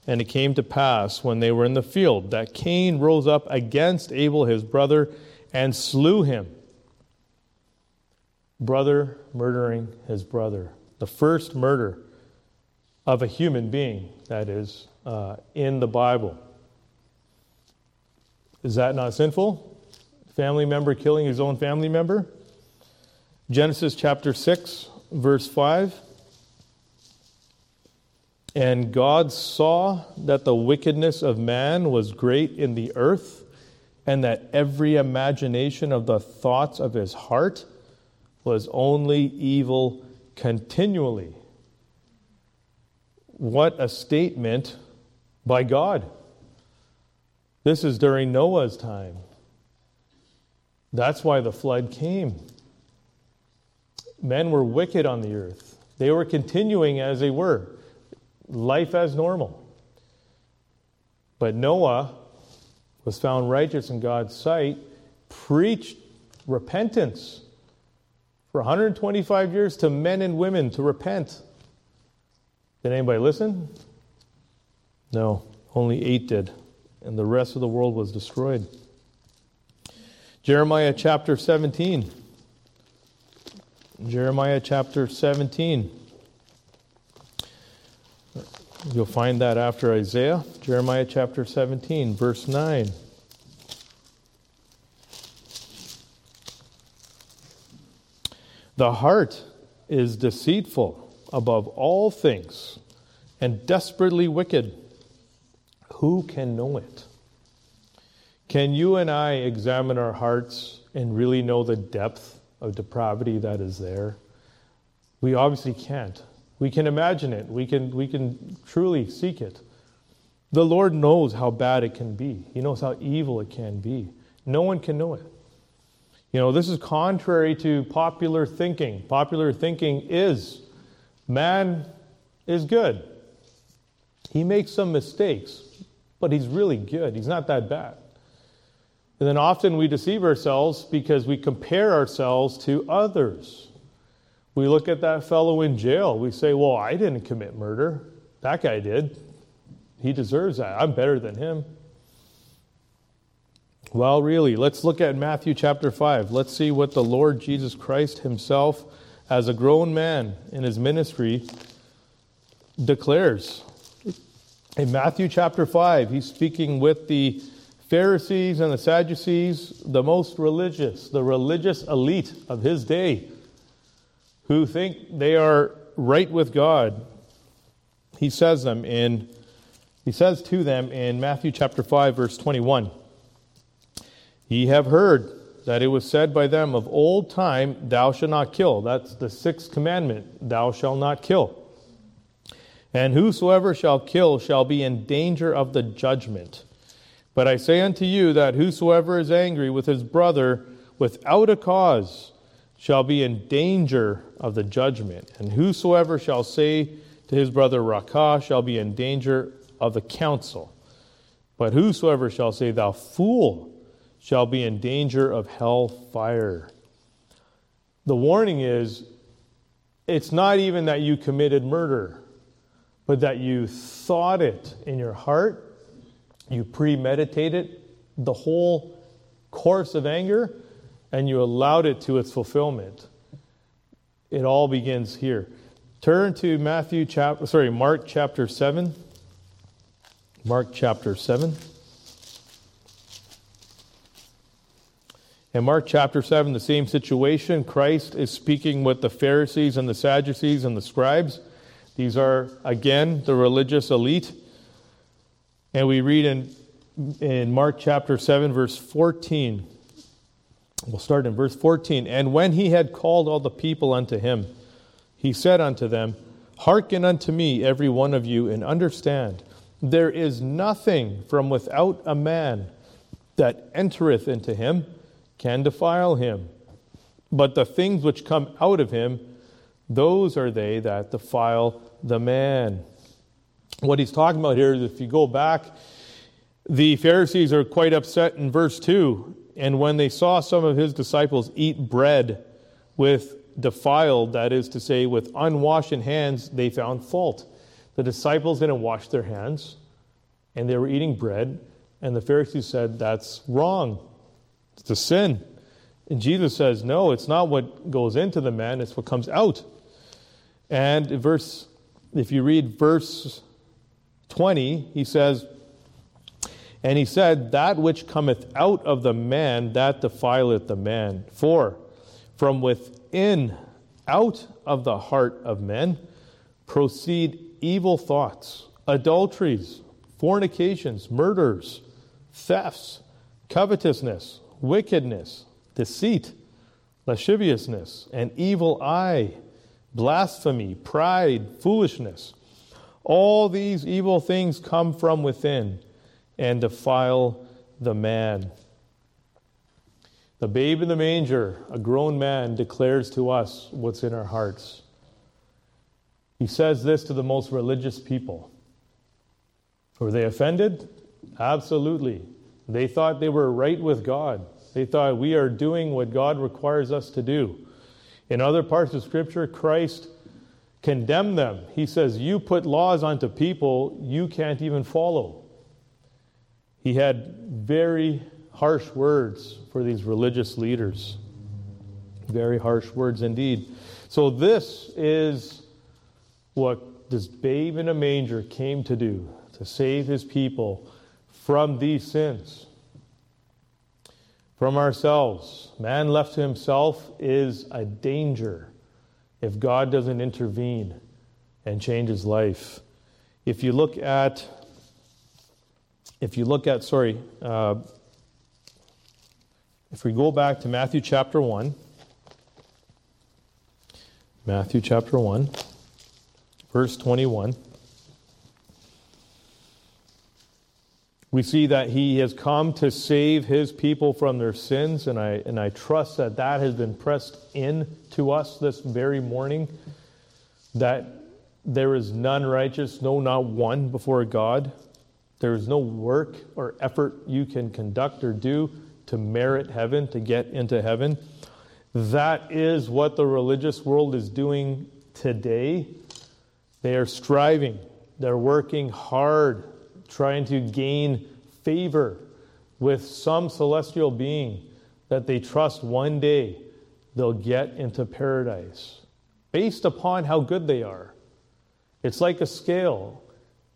And 0.05 0.21
it 0.21 0.25
came 0.25 0.53
to 0.53 0.61
pass 0.61 1.23
when 1.23 1.39
they 1.39 1.51
were 1.51 1.65
in 1.65 1.73
the 1.73 1.81
field 1.81 2.29
that 2.29 2.53
Cain 2.53 2.99
rose 2.99 3.25
up 3.25 3.47
against 3.49 4.11
Abel 4.11 4.45
his 4.45 4.63
brother 4.63 5.09
and 5.51 5.75
slew 5.75 6.21
him. 6.21 6.45
Brother 8.59 9.17
murdering 9.33 9.88
his 10.05 10.23
brother. 10.23 10.69
The 10.99 11.08
first 11.08 11.55
murder 11.55 11.99
of 13.05 13.21
a 13.21 13.27
human 13.27 13.69
being, 13.69 14.10
that 14.27 14.49
is, 14.49 14.88
uh, 15.05 15.38
in 15.53 15.79
the 15.79 15.88
Bible. 15.88 16.38
Is 18.63 18.75
that 18.75 18.95
not 18.95 19.13
sinful? 19.13 19.77
Family 20.36 20.65
member 20.65 20.95
killing 20.95 21.25
his 21.25 21.39
own 21.39 21.58
family 21.58 21.89
member? 21.89 22.25
Genesis 23.51 23.93
chapter 23.93 24.34
6, 24.34 24.89
verse 25.12 25.47
5. 25.47 25.93
And 28.55 28.93
God 28.93 29.34
saw 29.34 30.05
that 30.17 30.45
the 30.45 30.55
wickedness 30.55 31.21
of 31.21 31.38
man 31.38 31.91
was 31.91 32.13
great 32.13 32.51
in 32.51 32.73
the 32.73 32.91
earth, 32.95 33.43
and 34.08 34.23
that 34.23 34.49
every 34.53 34.95
imagination 34.95 35.91
of 35.91 36.05
the 36.05 36.19
thoughts 36.19 36.79
of 36.79 36.93
his 36.93 37.13
heart 37.13 37.65
was 38.45 38.69
only 38.71 39.25
evil 39.25 40.04
continually. 40.35 41.35
What 43.27 43.75
a 43.79 43.89
statement 43.89 44.75
by 45.45 45.63
God. 45.63 46.09
This 47.63 47.83
is 47.83 47.97
during 47.97 48.31
Noah's 48.31 48.77
time. 48.77 49.17
That's 50.93 51.23
why 51.23 51.41
the 51.41 51.51
flood 51.51 51.91
came. 51.91 52.39
Men 54.21 54.51
were 54.51 54.63
wicked 54.63 55.05
on 55.05 55.21
the 55.21 55.33
earth. 55.33 55.77
They 55.97 56.11
were 56.11 56.25
continuing 56.25 56.99
as 56.99 57.19
they 57.19 57.29
were 57.29 57.75
life 58.47 58.95
as 58.95 59.15
normal. 59.15 59.61
But 61.39 61.55
Noah 61.55 62.13
was 63.03 63.19
found 63.19 63.49
righteous 63.49 63.89
in 63.89 63.99
God's 63.99 64.35
sight, 64.35 64.77
preached 65.29 65.97
repentance 66.47 67.41
for 68.55 68.61
125 68.61 69.51
years 69.51 69.75
to 69.75 69.89
men 69.89 70.21
and 70.21 70.37
women 70.37 70.69
to 70.69 70.81
repent. 70.81 71.41
Did 72.83 72.93
anybody 72.93 73.19
listen? 73.19 73.67
No, 75.11 75.43
only 75.73 76.01
eight 76.05 76.29
did, 76.29 76.51
and 77.03 77.19
the 77.19 77.25
rest 77.25 77.55
of 77.55 77.59
the 77.59 77.67
world 77.67 77.95
was 77.95 78.13
destroyed. 78.13 78.65
Jeremiah 80.41 80.93
chapter 80.93 81.35
17. 81.35 82.09
Jeremiah 84.07 84.61
chapter 84.61 85.05
17. 85.05 85.91
You'll 88.93 89.05
find 89.05 89.41
that 89.41 89.57
after 89.57 89.91
Isaiah, 89.91 90.45
Jeremiah 90.61 91.03
chapter 91.03 91.43
17, 91.43 92.15
verse 92.15 92.47
9. 92.47 92.87
The 98.77 98.91
heart 98.91 99.41
is 99.88 100.17
deceitful 100.17 101.13
above 101.31 101.67
all 101.67 102.11
things 102.11 102.79
and 103.39 103.65
desperately 103.65 104.27
wicked. 104.27 104.73
Who 105.95 106.23
can 106.23 106.55
know 106.55 106.77
it? 106.77 107.05
Can 108.49 108.73
you 108.73 108.97
and 108.97 109.09
I 109.09 109.33
examine 109.33 109.97
our 109.97 110.13
hearts 110.13 110.81
and 110.93 111.15
really 111.15 111.41
know 111.41 111.63
the 111.63 111.75
depth 111.75 112.39
of 112.61 112.75
depravity 112.75 113.38
that 113.39 113.61
is 113.61 113.77
there? 113.77 114.17
We 115.21 115.33
obviously 115.33 115.73
can't. 115.73 116.21
We 116.59 116.69
can 116.69 116.85
imagine 116.85 117.33
it. 117.33 117.47
We 117.47 117.65
can, 117.65 117.91
we 117.91 118.07
can 118.07 118.57
truly 118.65 119.09
seek 119.09 119.41
it. 119.41 119.61
The 120.51 120.65
Lord 120.65 120.93
knows 120.93 121.33
how 121.33 121.49
bad 121.51 121.83
it 121.83 121.93
can 121.93 122.15
be, 122.15 122.45
He 122.53 122.61
knows 122.61 122.81
how 122.81 122.97
evil 122.99 123.39
it 123.41 123.49
can 123.49 123.79
be. 123.79 124.09
No 124.45 124.61
one 124.61 124.79
can 124.79 124.97
know 124.97 125.13
it. 125.15 125.25
You 126.35 126.41
know, 126.41 126.51
this 126.51 126.67
is 126.67 126.77
contrary 126.79 127.55
to 127.55 127.85
popular 127.85 128.45
thinking. 128.45 129.03
Popular 129.03 129.53
thinking 129.53 130.01
is 130.09 130.63
man 131.29 131.85
is 132.45 132.65
good. 132.65 133.07
He 134.31 134.43
makes 134.43 134.71
some 134.71 134.91
mistakes, 134.91 135.63
but 136.19 136.33
he's 136.33 136.49
really 136.49 136.75
good. 136.75 137.15
He's 137.15 137.29
not 137.29 137.47
that 137.47 137.69
bad. 137.69 137.95
And 139.21 139.29
then 139.29 139.37
often 139.37 139.77
we 139.77 139.87
deceive 139.87 140.25
ourselves 140.25 140.83
because 140.83 141.25
we 141.25 141.37
compare 141.37 141.93
ourselves 141.93 142.57
to 142.65 142.85
others. 142.89 143.69
We 144.55 144.67
look 144.67 144.89
at 144.89 144.99
that 144.99 145.23
fellow 145.23 145.61
in 145.61 145.77
jail. 145.77 146.19
We 146.19 146.31
say, 146.31 146.53
Well, 146.53 146.75
I 146.75 146.97
didn't 146.97 147.21
commit 147.21 147.55
murder. 147.55 148.09
That 148.41 148.61
guy 148.61 148.81
did. 148.81 149.17
He 150.01 150.11
deserves 150.11 150.57
that. 150.57 150.81
I'm 150.81 150.93
better 150.93 151.17
than 151.17 151.37
him. 151.37 151.63
Well, 153.93 154.21
really, 154.21 154.55
let's 154.55 154.83
look 154.83 154.99
at 154.99 155.15
Matthew 155.15 155.53
chapter 155.53 155.89
5. 155.89 156.31
Let's 156.31 156.55
see 156.55 156.71
what 156.71 156.93
the 156.93 157.03
Lord 157.03 157.39
Jesus 157.39 157.75
Christ 157.75 158.19
himself, 158.19 158.83
as 159.29 159.47
a 159.47 159.53
grown 159.53 159.93
man 159.93 160.35
in 160.51 160.63
his 160.63 160.77
ministry, 160.77 161.47
declares. 162.83 163.63
In 164.77 164.91
Matthew 164.91 165.29
chapter 165.29 165.65
5, 165.65 166.09
he's 166.09 166.25
speaking 166.25 166.79
with 166.81 167.07
the 167.07 167.41
Pharisees 167.89 168.59
and 168.59 168.73
the 168.73 168.77
Sadducees, 168.77 169.81
the 169.85 170.03
most 170.03 170.37
religious, 170.37 171.09
the 171.09 171.23
religious 171.23 171.83
elite 171.83 172.33
of 172.49 172.61
his 172.61 172.83
day, 172.83 173.29
who 174.47 174.65
think 174.65 175.17
they 175.17 175.35
are 175.35 175.71
right 175.95 176.29
with 176.29 176.53
God. 176.53 177.05
He 178.19 178.29
says 178.29 178.63
them 178.63 178.83
in 178.83 179.29
he 180.03 180.11
says 180.11 180.43
to 180.43 180.63
them 180.63 180.91
in 180.91 181.19
Matthew 181.19 181.51
chapter 181.51 181.81
5 181.81 182.15
verse 182.15 182.37
21. 182.37 182.91
Ye 184.47 184.67
have 184.67 184.86
heard 184.88 185.31
that 185.65 185.81
it 185.81 185.88
was 185.88 186.10
said 186.10 186.34
by 186.34 186.47
them 186.47 186.75
of 186.75 186.88
old 186.88 187.29
time, 187.29 187.89
Thou 187.89 188.12
shalt 188.12 188.29
not 188.29 188.53
kill. 188.53 188.81
That's 188.81 189.15
the 189.15 189.29
sixth 189.29 189.71
commandment, 189.71 190.47
Thou 190.47 190.71
shalt 190.71 190.99
not 190.99 191.21
kill. 191.21 191.63
And 192.93 193.13
whosoever 193.13 193.73
shall 193.73 193.99
kill 193.99 194.39
shall 194.39 194.63
be 194.63 194.84
in 194.84 195.05
danger 195.05 195.53
of 195.53 195.73
the 195.73 195.84
judgment. 195.84 196.63
But 197.34 197.47
I 197.47 197.58
say 197.58 197.81
unto 197.81 198.05
you 198.05 198.31
that 198.34 198.55
whosoever 198.55 199.19
is 199.19 199.29
angry 199.29 199.69
with 199.69 199.86
his 199.86 200.03
brother 200.03 200.65
without 200.97 201.49
a 201.49 201.58
cause 201.58 202.31
shall 202.77 203.03
be 203.03 203.23
in 203.23 203.47
danger 203.47 204.23
of 204.39 204.55
the 204.55 204.63
judgment. 204.63 205.31
And 205.39 205.51
whosoever 205.51 206.17
shall 206.17 206.43
say 206.43 206.91
to 207.27 207.36
his 207.36 207.49
brother 207.49 207.84
Raca 207.84 208.41
shall 208.41 208.62
be 208.62 208.77
in 208.77 208.95
danger 208.95 209.51
of 209.81 209.93
the 209.93 210.01
council. 210.01 210.73
But 211.58 211.73
whosoever 211.73 212.29
shall 212.29 212.51
say, 212.51 212.71
Thou 212.71 212.93
fool, 212.93 213.74
shall 214.25 214.47
be 214.47 214.63
in 214.63 214.79
danger 214.79 215.31
of 215.31 215.45
hell 215.45 215.88
fire. 215.88 216.67
The 218.07 218.15
warning 218.15 218.59
is 218.59 219.03
it's 220.07 220.31
not 220.31 220.57
even 220.57 220.85
that 220.85 221.01
you 221.01 221.15
committed 221.15 221.63
murder, 221.63 222.23
but 223.05 223.19
that 223.19 223.38
you 223.38 223.67
thought 223.67 224.41
it 224.41 224.73
in 224.88 224.97
your 224.97 225.13
heart, 225.13 225.77
you 226.49 226.63
premeditated 226.63 227.79
the 228.17 228.33
whole 228.33 228.99
course 229.51 229.93
of 229.93 230.07
anger, 230.07 230.55
and 231.11 231.29
you 231.29 231.39
allowed 231.39 231.85
it 231.85 232.01
to 232.01 232.17
its 232.17 232.31
fulfillment. 232.31 233.05
It 234.31 234.43
all 234.43 234.67
begins 234.67 235.15
here. 235.15 235.49
Turn 236.01 236.33
to 236.35 236.57
Matthew 236.57 237.05
chapter 237.05 237.45
sorry, 237.45 237.69
Mark 237.69 238.07
chapter 238.07 238.47
7. 238.47 238.91
Mark 240.43 240.69
chapter 240.73 241.15
7. 241.15 241.55
In 245.55 245.63
Mark 245.63 245.85
chapter 245.85 246.21
7, 246.21 246.51
the 246.51 246.59
same 246.59 246.85
situation. 246.85 247.63
Christ 247.63 248.13
is 248.13 248.29
speaking 248.29 248.83
with 248.83 248.99
the 248.99 249.09
Pharisees 249.09 249.77
and 249.77 249.87
the 249.87 249.93
Sadducees 249.93 250.65
and 250.65 250.75
the 250.75 250.81
scribes. 250.81 251.39
These 251.95 252.17
are, 252.17 252.49
again, 252.65 253.23
the 253.23 253.35
religious 253.35 253.89
elite. 253.89 254.33
And 255.73 255.87
we 255.87 256.01
read 256.01 256.25
in, 256.25 256.53
in 257.21 257.53
Mark 257.53 257.79
chapter 257.79 258.17
7, 258.17 258.51
verse 258.51 258.77
14. 258.77 259.65
We'll 260.87 260.99
start 260.99 261.25
in 261.25 261.37
verse 261.37 261.55
14. 261.55 262.05
And 262.05 262.33
when 262.33 262.51
he 262.51 262.71
had 262.71 262.91
called 262.91 263.29
all 263.29 263.39
the 263.39 263.49
people 263.49 263.93
unto 263.93 264.17
him, 264.17 264.47
he 265.15 265.31
said 265.31 265.61
unto 265.61 265.87
them, 265.87 266.17
Hearken 266.57 267.05
unto 267.05 267.31
me, 267.31 267.63
every 267.63 267.87
one 267.87 268.13
of 268.13 268.25
you, 268.25 268.49
and 268.49 268.61
understand. 268.61 269.41
There 269.81 270.09
is 270.09 270.41
nothing 270.41 271.23
from 271.29 271.49
without 271.49 272.01
a 272.05 272.13
man 272.13 272.67
that 273.37 273.69
entereth 273.73 274.27
into 274.27 274.53
him 274.53 274.85
can 275.45 275.62
defile 275.62 276.15
him. 276.15 276.49
But 277.31 277.53
the 277.53 277.65
things 277.65 278.01
which 278.01 278.25
come 278.25 278.58
out 278.60 278.79
of 278.79 278.89
him, 278.89 279.19
those 279.88 280.38
are 280.38 280.49
they 280.49 280.79
that 280.79 281.12
defile 281.12 281.84
the 282.01 282.19
man. 282.19 282.84
What 283.81 283.99
he's 283.99 284.12
talking 284.12 284.39
about 284.39 284.58
here 284.58 284.73
is 284.73 284.81
if 284.81 284.99
you 284.99 285.05
go 285.05 285.27
back, 285.27 285.65
the 286.67 286.95
Pharisees 286.95 287.53
are 287.53 287.63
quite 287.63 287.93
upset 287.93 288.34
in 288.38 288.51
verse 288.51 288.79
2. 288.79 289.36
And 289.55 289.79
when 289.79 289.97
they 289.97 290.10
saw 290.10 290.39
some 290.39 290.65
of 290.65 290.77
his 290.77 290.95
disciples 290.95 291.51
eat 291.53 291.77
bread 291.77 292.43
with 292.97 293.36
defiled, 293.60 294.34
that 294.34 294.51
is 294.51 294.67
to 294.69 294.79
say, 294.79 295.05
with 295.05 295.31
unwashed 295.36 295.91
hands, 295.91 296.49
they 296.49 296.71
found 296.71 297.05
fault. 297.05 297.45
The 297.93 298.01
disciples 298.01 298.62
didn't 298.62 298.81
wash 298.81 299.10
their 299.10 299.21
hands, 299.21 299.77
and 300.55 300.67
they 300.67 300.75
were 300.75 300.88
eating 300.88 301.15
bread, 301.15 301.60
and 302.01 302.15
the 302.15 302.21
Pharisees 302.21 302.65
said, 302.65 302.97
That's 302.97 303.43
wrong. 303.47 303.99
It's 304.77 304.89
a 304.89 304.95
sin. 304.95 305.43
And 306.09 306.21
Jesus 306.21 306.55
says, 306.55 306.83
no, 306.83 307.11
it's 307.11 307.27
not 307.27 307.49
what 307.49 307.89
goes 307.89 308.15
into 308.15 308.41
the 308.41 308.51
man, 308.51 308.81
it's 308.81 308.95
what 308.95 309.05
comes 309.05 309.27
out. 309.27 309.63
And 310.69 311.07
verse, 311.09 311.67
if 312.13 312.31
you 312.31 312.43
read 312.43 312.77
verse 312.77 313.41
20, 314.29 314.91
he 314.93 315.03
says, 315.03 315.45
And 316.83 316.97
he 316.97 317.05
said, 317.05 317.51
That 317.51 317.77
which 317.77 318.07
cometh 318.07 318.51
out 318.55 318.85
of 318.85 319.03
the 319.03 319.13
man, 319.13 319.73
that 319.73 320.01
defileth 320.01 320.67
the 320.67 320.75
man. 320.75 321.25
For 321.33 321.77
from 322.38 322.61
within, 322.61 323.55
out 324.07 324.45
of 324.65 324.83
the 324.83 324.97
heart 324.97 325.41
of 325.43 325.61
men, 325.61 325.97
proceed 326.67 327.39
evil 327.61 327.97
thoughts, 327.97 328.65
adulteries, 328.88 329.81
fornications, 330.19 331.09
murders, 331.09 331.81
thefts, 332.33 333.01
covetousness 333.49 334.39
wickedness, 334.61 335.45
deceit, 335.75 336.33
lasciviousness, 337.05 338.07
an 338.13 338.31
evil 338.35 338.81
eye, 338.81 339.33
blasphemy, 339.93 340.75
pride, 340.75 341.47
foolishness. 341.61 342.33
All 343.03 343.49
these 343.49 343.85
evil 343.85 344.19
things 344.19 344.59
come 344.59 344.93
from 344.93 345.23
within 345.23 345.79
and 346.37 346.61
defile 346.61 347.45
the 347.79 347.93
man. 347.93 348.51
The 350.39 350.47
babe 350.47 350.81
in 350.81 350.89
the 350.89 350.95
manger, 350.95 351.63
a 351.71 351.79
grown 351.79 352.19
man, 352.19 352.55
declares 352.55 353.09
to 353.11 353.29
us 353.29 353.69
what's 353.71 354.03
in 354.03 354.13
our 354.13 354.25
hearts. 354.25 354.81
He 356.39 356.47
says 356.47 356.83
this 356.83 357.03
to 357.05 357.13
the 357.13 357.23
most 357.23 357.51
religious 357.51 357.99
people. 357.99 358.51
Were 359.99 360.11
they 360.11 360.23
offended? 360.23 360.89
Absolutely. 361.39 362.25
They 362.67 362.88
thought 362.88 363.19
they 363.19 363.30
were 363.30 363.51
right 363.51 363.80
with 363.80 364.04
God. 364.04 364.45
They 364.73 364.86
thought 364.86 365.17
we 365.17 365.36
are 365.36 365.49
doing 365.49 365.91
what 365.91 366.12
God 366.12 366.39
requires 366.39 366.91
us 366.91 367.10
to 367.12 367.21
do. 367.21 367.65
In 368.30 368.41
other 368.41 368.63
parts 368.63 368.93
of 368.93 369.04
Scripture, 369.04 369.47
Christ 369.47 370.08
condemned 370.82 371.38
them. 371.38 371.62
He 371.73 371.86
says, 371.86 372.17
You 372.17 372.39
put 372.39 372.65
laws 372.65 373.04
onto 373.04 373.28
people 373.28 373.97
you 374.01 374.28
can't 374.28 374.62
even 374.62 374.84
follow. 374.84 375.43
He 376.78 376.93
had 376.93 377.36
very 377.49 378.21
harsh 378.51 378.88
words 378.91 379.60
for 379.71 379.84
these 379.84 380.04
religious 380.04 380.58
leaders. 380.58 381.17
Very 382.28 382.58
harsh 382.58 382.89
words 382.91 383.21
indeed. 383.21 383.69
So, 384.10 384.30
this 384.30 384.91
is 384.95 385.63
what 386.54 387.10
this 387.10 387.28
babe 387.28 387.78
in 387.78 387.89
a 387.89 387.93
manger 387.93 388.43
came 388.43 388.84
to 388.86 388.95
do 388.95 389.28
to 389.54 389.65
save 389.65 390.08
his 390.08 390.23
people 390.23 390.89
from 391.45 391.77
these 391.77 392.03
sins 392.03 392.65
from 394.58 394.77
ourselves. 394.77 395.71
Man 395.79 396.10
left 396.10 396.34
to 396.36 396.41
himself 396.41 397.12
is 397.19 397.67
a 397.69 397.86
danger 397.86 398.71
if 399.41 399.60
God 399.60 399.91
doesn't 399.91 400.21
intervene 400.21 400.99
and 401.65 401.79
change 401.79 402.10
his 402.10 402.25
life. 402.25 402.79
If 403.45 403.63
you 403.63 403.73
look 403.73 403.95
at, 403.97 404.43
if 406.19 406.36
you 406.36 406.45
look 406.45 406.65
at, 406.65 406.84
sorry, 406.84 407.19
uh, 407.43 407.75
if 409.91 410.03
we 410.03 410.13
go 410.13 410.31
back 410.31 410.62
to 410.62 410.67
Matthew 410.67 410.99
chapter 410.99 411.39
1, 411.39 411.75
Matthew 414.47 414.81
chapter 414.81 415.19
1, 415.19 415.47
verse 416.73 416.97
21. 416.97 417.55
We 421.35 421.43
see 421.43 421.67
that 421.67 421.89
he 421.89 422.19
has 422.19 422.33
come 422.33 422.71
to 422.75 422.89
save 422.89 423.43
his 423.43 423.73
people 423.73 424.13
from 424.13 424.37
their 424.37 424.53
sins, 424.53 425.07
and 425.07 425.19
I, 425.19 425.43
and 425.45 425.59
I 425.59 425.67
trust 425.67 426.15
that 426.15 426.37
that 426.37 426.61
has 426.61 426.75
been 426.75 426.93
pressed 426.93 427.35
in 427.53 427.93
to 428.11 428.31
us 428.31 428.57
this 428.57 428.79
very 428.79 429.19
morning. 429.19 429.67
That 430.75 431.07
there 431.65 431.93
is 431.93 432.13
none 432.13 432.45
righteous, 432.45 433.01
no, 433.01 433.19
not 433.19 433.43
one 433.43 433.89
before 433.89 434.23
God. 434.23 434.71
There 435.39 435.53
is 435.53 435.67
no 435.67 435.77
work 435.77 436.37
or 436.55 436.75
effort 436.79 437.15
you 437.27 437.45
can 437.45 437.69
conduct 437.69 438.23
or 438.23 438.31
do 438.31 438.71
to 439.07 439.17
merit 439.17 439.69
heaven, 439.69 440.07
to 440.11 440.21
get 440.21 440.47
into 440.47 440.81
heaven. 440.81 441.17
That 441.93 442.49
is 442.49 442.89
what 442.89 443.17
the 443.17 443.27
religious 443.27 443.83
world 443.83 444.15
is 444.15 444.29
doing 444.29 444.89
today. 445.13 445.85
They 446.81 446.95
are 446.95 447.05
striving, 447.05 447.77
they're 448.19 448.37
working 448.37 448.87
hard 448.87 449.74
trying 450.07 450.45
to 450.45 450.61
gain 450.61 451.27
favor 451.63 452.17
with 452.79 453.03
some 453.03 453.49
celestial 453.49 454.11
being 454.11 454.61
that 455.09 455.27
they 455.27 455.39
trust 455.39 455.83
one 455.83 456.19
day 456.19 456.57
they'll 457.15 457.33
get 457.33 457.73
into 457.75 458.05
paradise 458.05 458.99
based 459.51 459.85
upon 459.85 460.23
how 460.23 460.39
good 460.39 460.67
they 460.67 460.83
are. 460.83 461.13
It's 462.03 462.19
like 462.19 462.41
a 462.41 462.45
scale. 462.45 463.23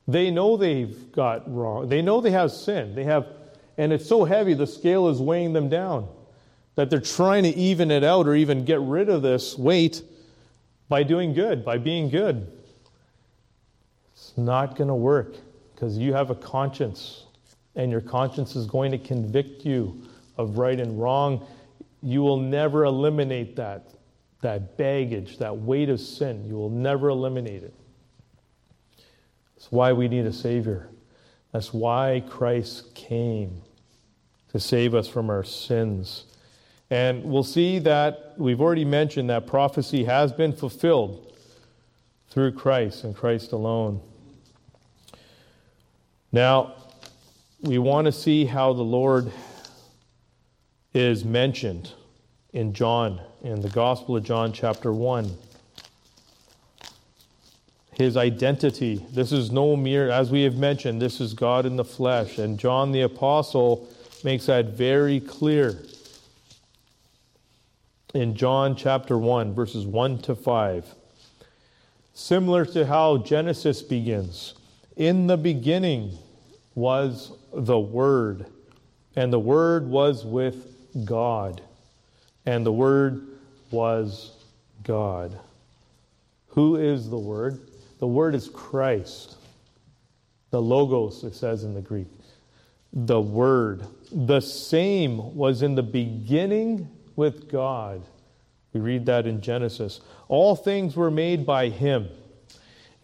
They 0.08 0.30
know 0.30 0.58
they've 0.58 1.12
got 1.12 1.52
wrong. 1.54 1.88
They 1.88 2.02
know 2.02 2.20
they 2.20 2.32
have 2.32 2.52
sin. 2.52 2.96
They 2.96 3.06
have 3.06 3.28
and 3.78 3.94
it's 3.94 4.06
so 4.06 4.26
heavy 4.26 4.54
the 4.54 4.68
scale 4.68 5.08
is 5.08 5.22
weighing 5.22 5.54
them 5.54 5.70
down 5.70 6.10
that 6.76 6.90
they're 6.90 7.00
trying 7.00 7.44
to 7.44 7.50
even 7.50 7.92
it 7.92 8.04
out 8.04 8.28
or 8.28 8.36
even 8.36 8.66
get 8.66 8.82
rid 8.82 9.08
of 9.08 9.22
this 9.22 9.58
weight 9.58 10.02
by 10.90 11.04
doing 11.04 11.34
good, 11.34 11.64
by 11.64 11.78
being 11.78 12.10
good. 12.10 12.52
It's 14.14 14.34
not 14.38 14.76
going 14.76 14.90
to 14.90 14.96
work 14.96 15.36
because 15.80 15.98
you 15.98 16.12
have 16.12 16.30
a 16.30 16.36
conscience 16.36 17.24
and 17.76 17.90
your 17.90 18.02
conscience 18.02 18.54
is 18.58 18.66
going 18.66 18.92
to 18.92 18.98
convict 18.98 19.66
you 19.66 20.04
of 20.38 20.58
right 20.58 20.78
and 20.78 21.02
wrong. 21.02 21.48
You 22.04 22.22
will 22.22 22.36
never 22.36 22.84
eliminate 22.84 23.56
that, 23.56 23.88
that 24.42 24.76
baggage, 24.78 25.38
that 25.38 25.58
weight 25.58 25.88
of 25.88 26.02
sin. 26.02 26.44
You 26.46 26.56
will 26.56 26.70
never 26.70 27.08
eliminate 27.08 27.64
it. 27.64 27.74
That's 29.56 29.72
why 29.72 29.94
we 29.94 30.10
need 30.10 30.26
a 30.26 30.34
Savior. 30.34 30.90
That's 31.54 31.74
why 31.74 32.24
Christ 32.28 32.94
came 32.94 33.62
to 34.52 34.60
save 34.60 34.94
us 34.94 35.08
from 35.08 35.30
our 35.30 35.46
sins. 35.46 36.26
And 36.90 37.24
we'll 37.24 37.44
see 37.44 37.80
that 37.80 38.34
we've 38.38 38.60
already 38.60 38.86
mentioned 38.86 39.30
that 39.30 39.48
prophecy 39.48 40.04
has 40.04 40.34
been 40.34 40.52
fulfilled 40.52 41.34
through 42.30 42.52
Christ 42.52 43.06
and 43.06 43.16
Christ 43.16 43.54
alone. 43.54 44.02
Now, 46.32 46.76
we 47.62 47.80
want 47.80 48.06
to 48.06 48.12
see 48.12 48.46
how 48.46 48.74
the 48.74 48.84
Lord 48.84 49.32
is 50.94 51.26
mentioned 51.26 51.92
in 52.54 52.74
John, 52.74 53.20
in 53.42 53.62
the 53.62 53.70
Gospel 53.70 54.16
of 54.18 54.24
John, 54.24 54.54
chapter 54.54 54.94
1. 54.94 55.36
His 57.94 58.16
identity. 58.16 59.04
This 59.12 59.32
is 59.32 59.52
no 59.52 59.76
mere, 59.76 60.12
as 60.12 60.30
we 60.30 60.44
have 60.44 60.56
mentioned, 60.56 61.02
this 61.02 61.20
is 61.20 61.34
God 61.34 61.66
in 61.66 61.78
the 61.78 61.84
flesh. 61.84 62.38
And 62.38 62.60
John 62.60 62.92
the 62.92 63.02
Apostle 63.02 63.90
makes 64.24 64.46
that 64.46 64.68
very 64.68 65.20
clear 65.20 65.80
in 68.14 68.36
John 68.36 68.76
chapter 68.76 69.18
1, 69.18 69.56
verses 69.56 69.86
1 69.86 70.20
to 70.20 70.36
5. 70.36 70.94
Similar 72.14 72.66
to 72.66 72.86
how 72.86 73.18
Genesis 73.18 73.82
begins. 73.82 74.54
In 75.00 75.28
the 75.28 75.38
beginning 75.38 76.12
was 76.76 77.32
the 77.54 77.80
Word, 77.80 78.48
and 79.16 79.32
the 79.32 79.40
Word 79.40 79.88
was 79.88 80.26
with 80.26 80.76
God, 81.06 81.62
and 82.46 82.66
the 82.66 82.74
Word 82.74 83.26
was 83.72 84.34
God. 84.84 85.40
Who 86.50 86.76
is 86.76 87.10
the 87.10 87.18
Word? 87.18 87.62
The 88.00 88.08
Word 88.08 88.36
is 88.36 88.50
Christ. 88.50 89.38
The 90.50 90.62
Logos, 90.62 91.24
it 91.24 91.34
says 91.34 91.64
in 91.64 91.74
the 91.74 91.82
Greek. 91.82 92.10
The 92.92 93.22
Word. 93.22 93.86
The 94.12 94.42
same 94.42 95.34
was 95.34 95.62
in 95.62 95.76
the 95.76 95.84
beginning 95.84 96.90
with 97.16 97.50
God. 97.50 98.02
We 98.74 98.82
read 98.82 99.06
that 99.06 99.26
in 99.28 99.40
Genesis. 99.40 100.02
All 100.28 100.58
things 100.58 100.98
were 100.98 101.10
made 101.10 101.46
by 101.46 101.70
Him, 101.70 102.10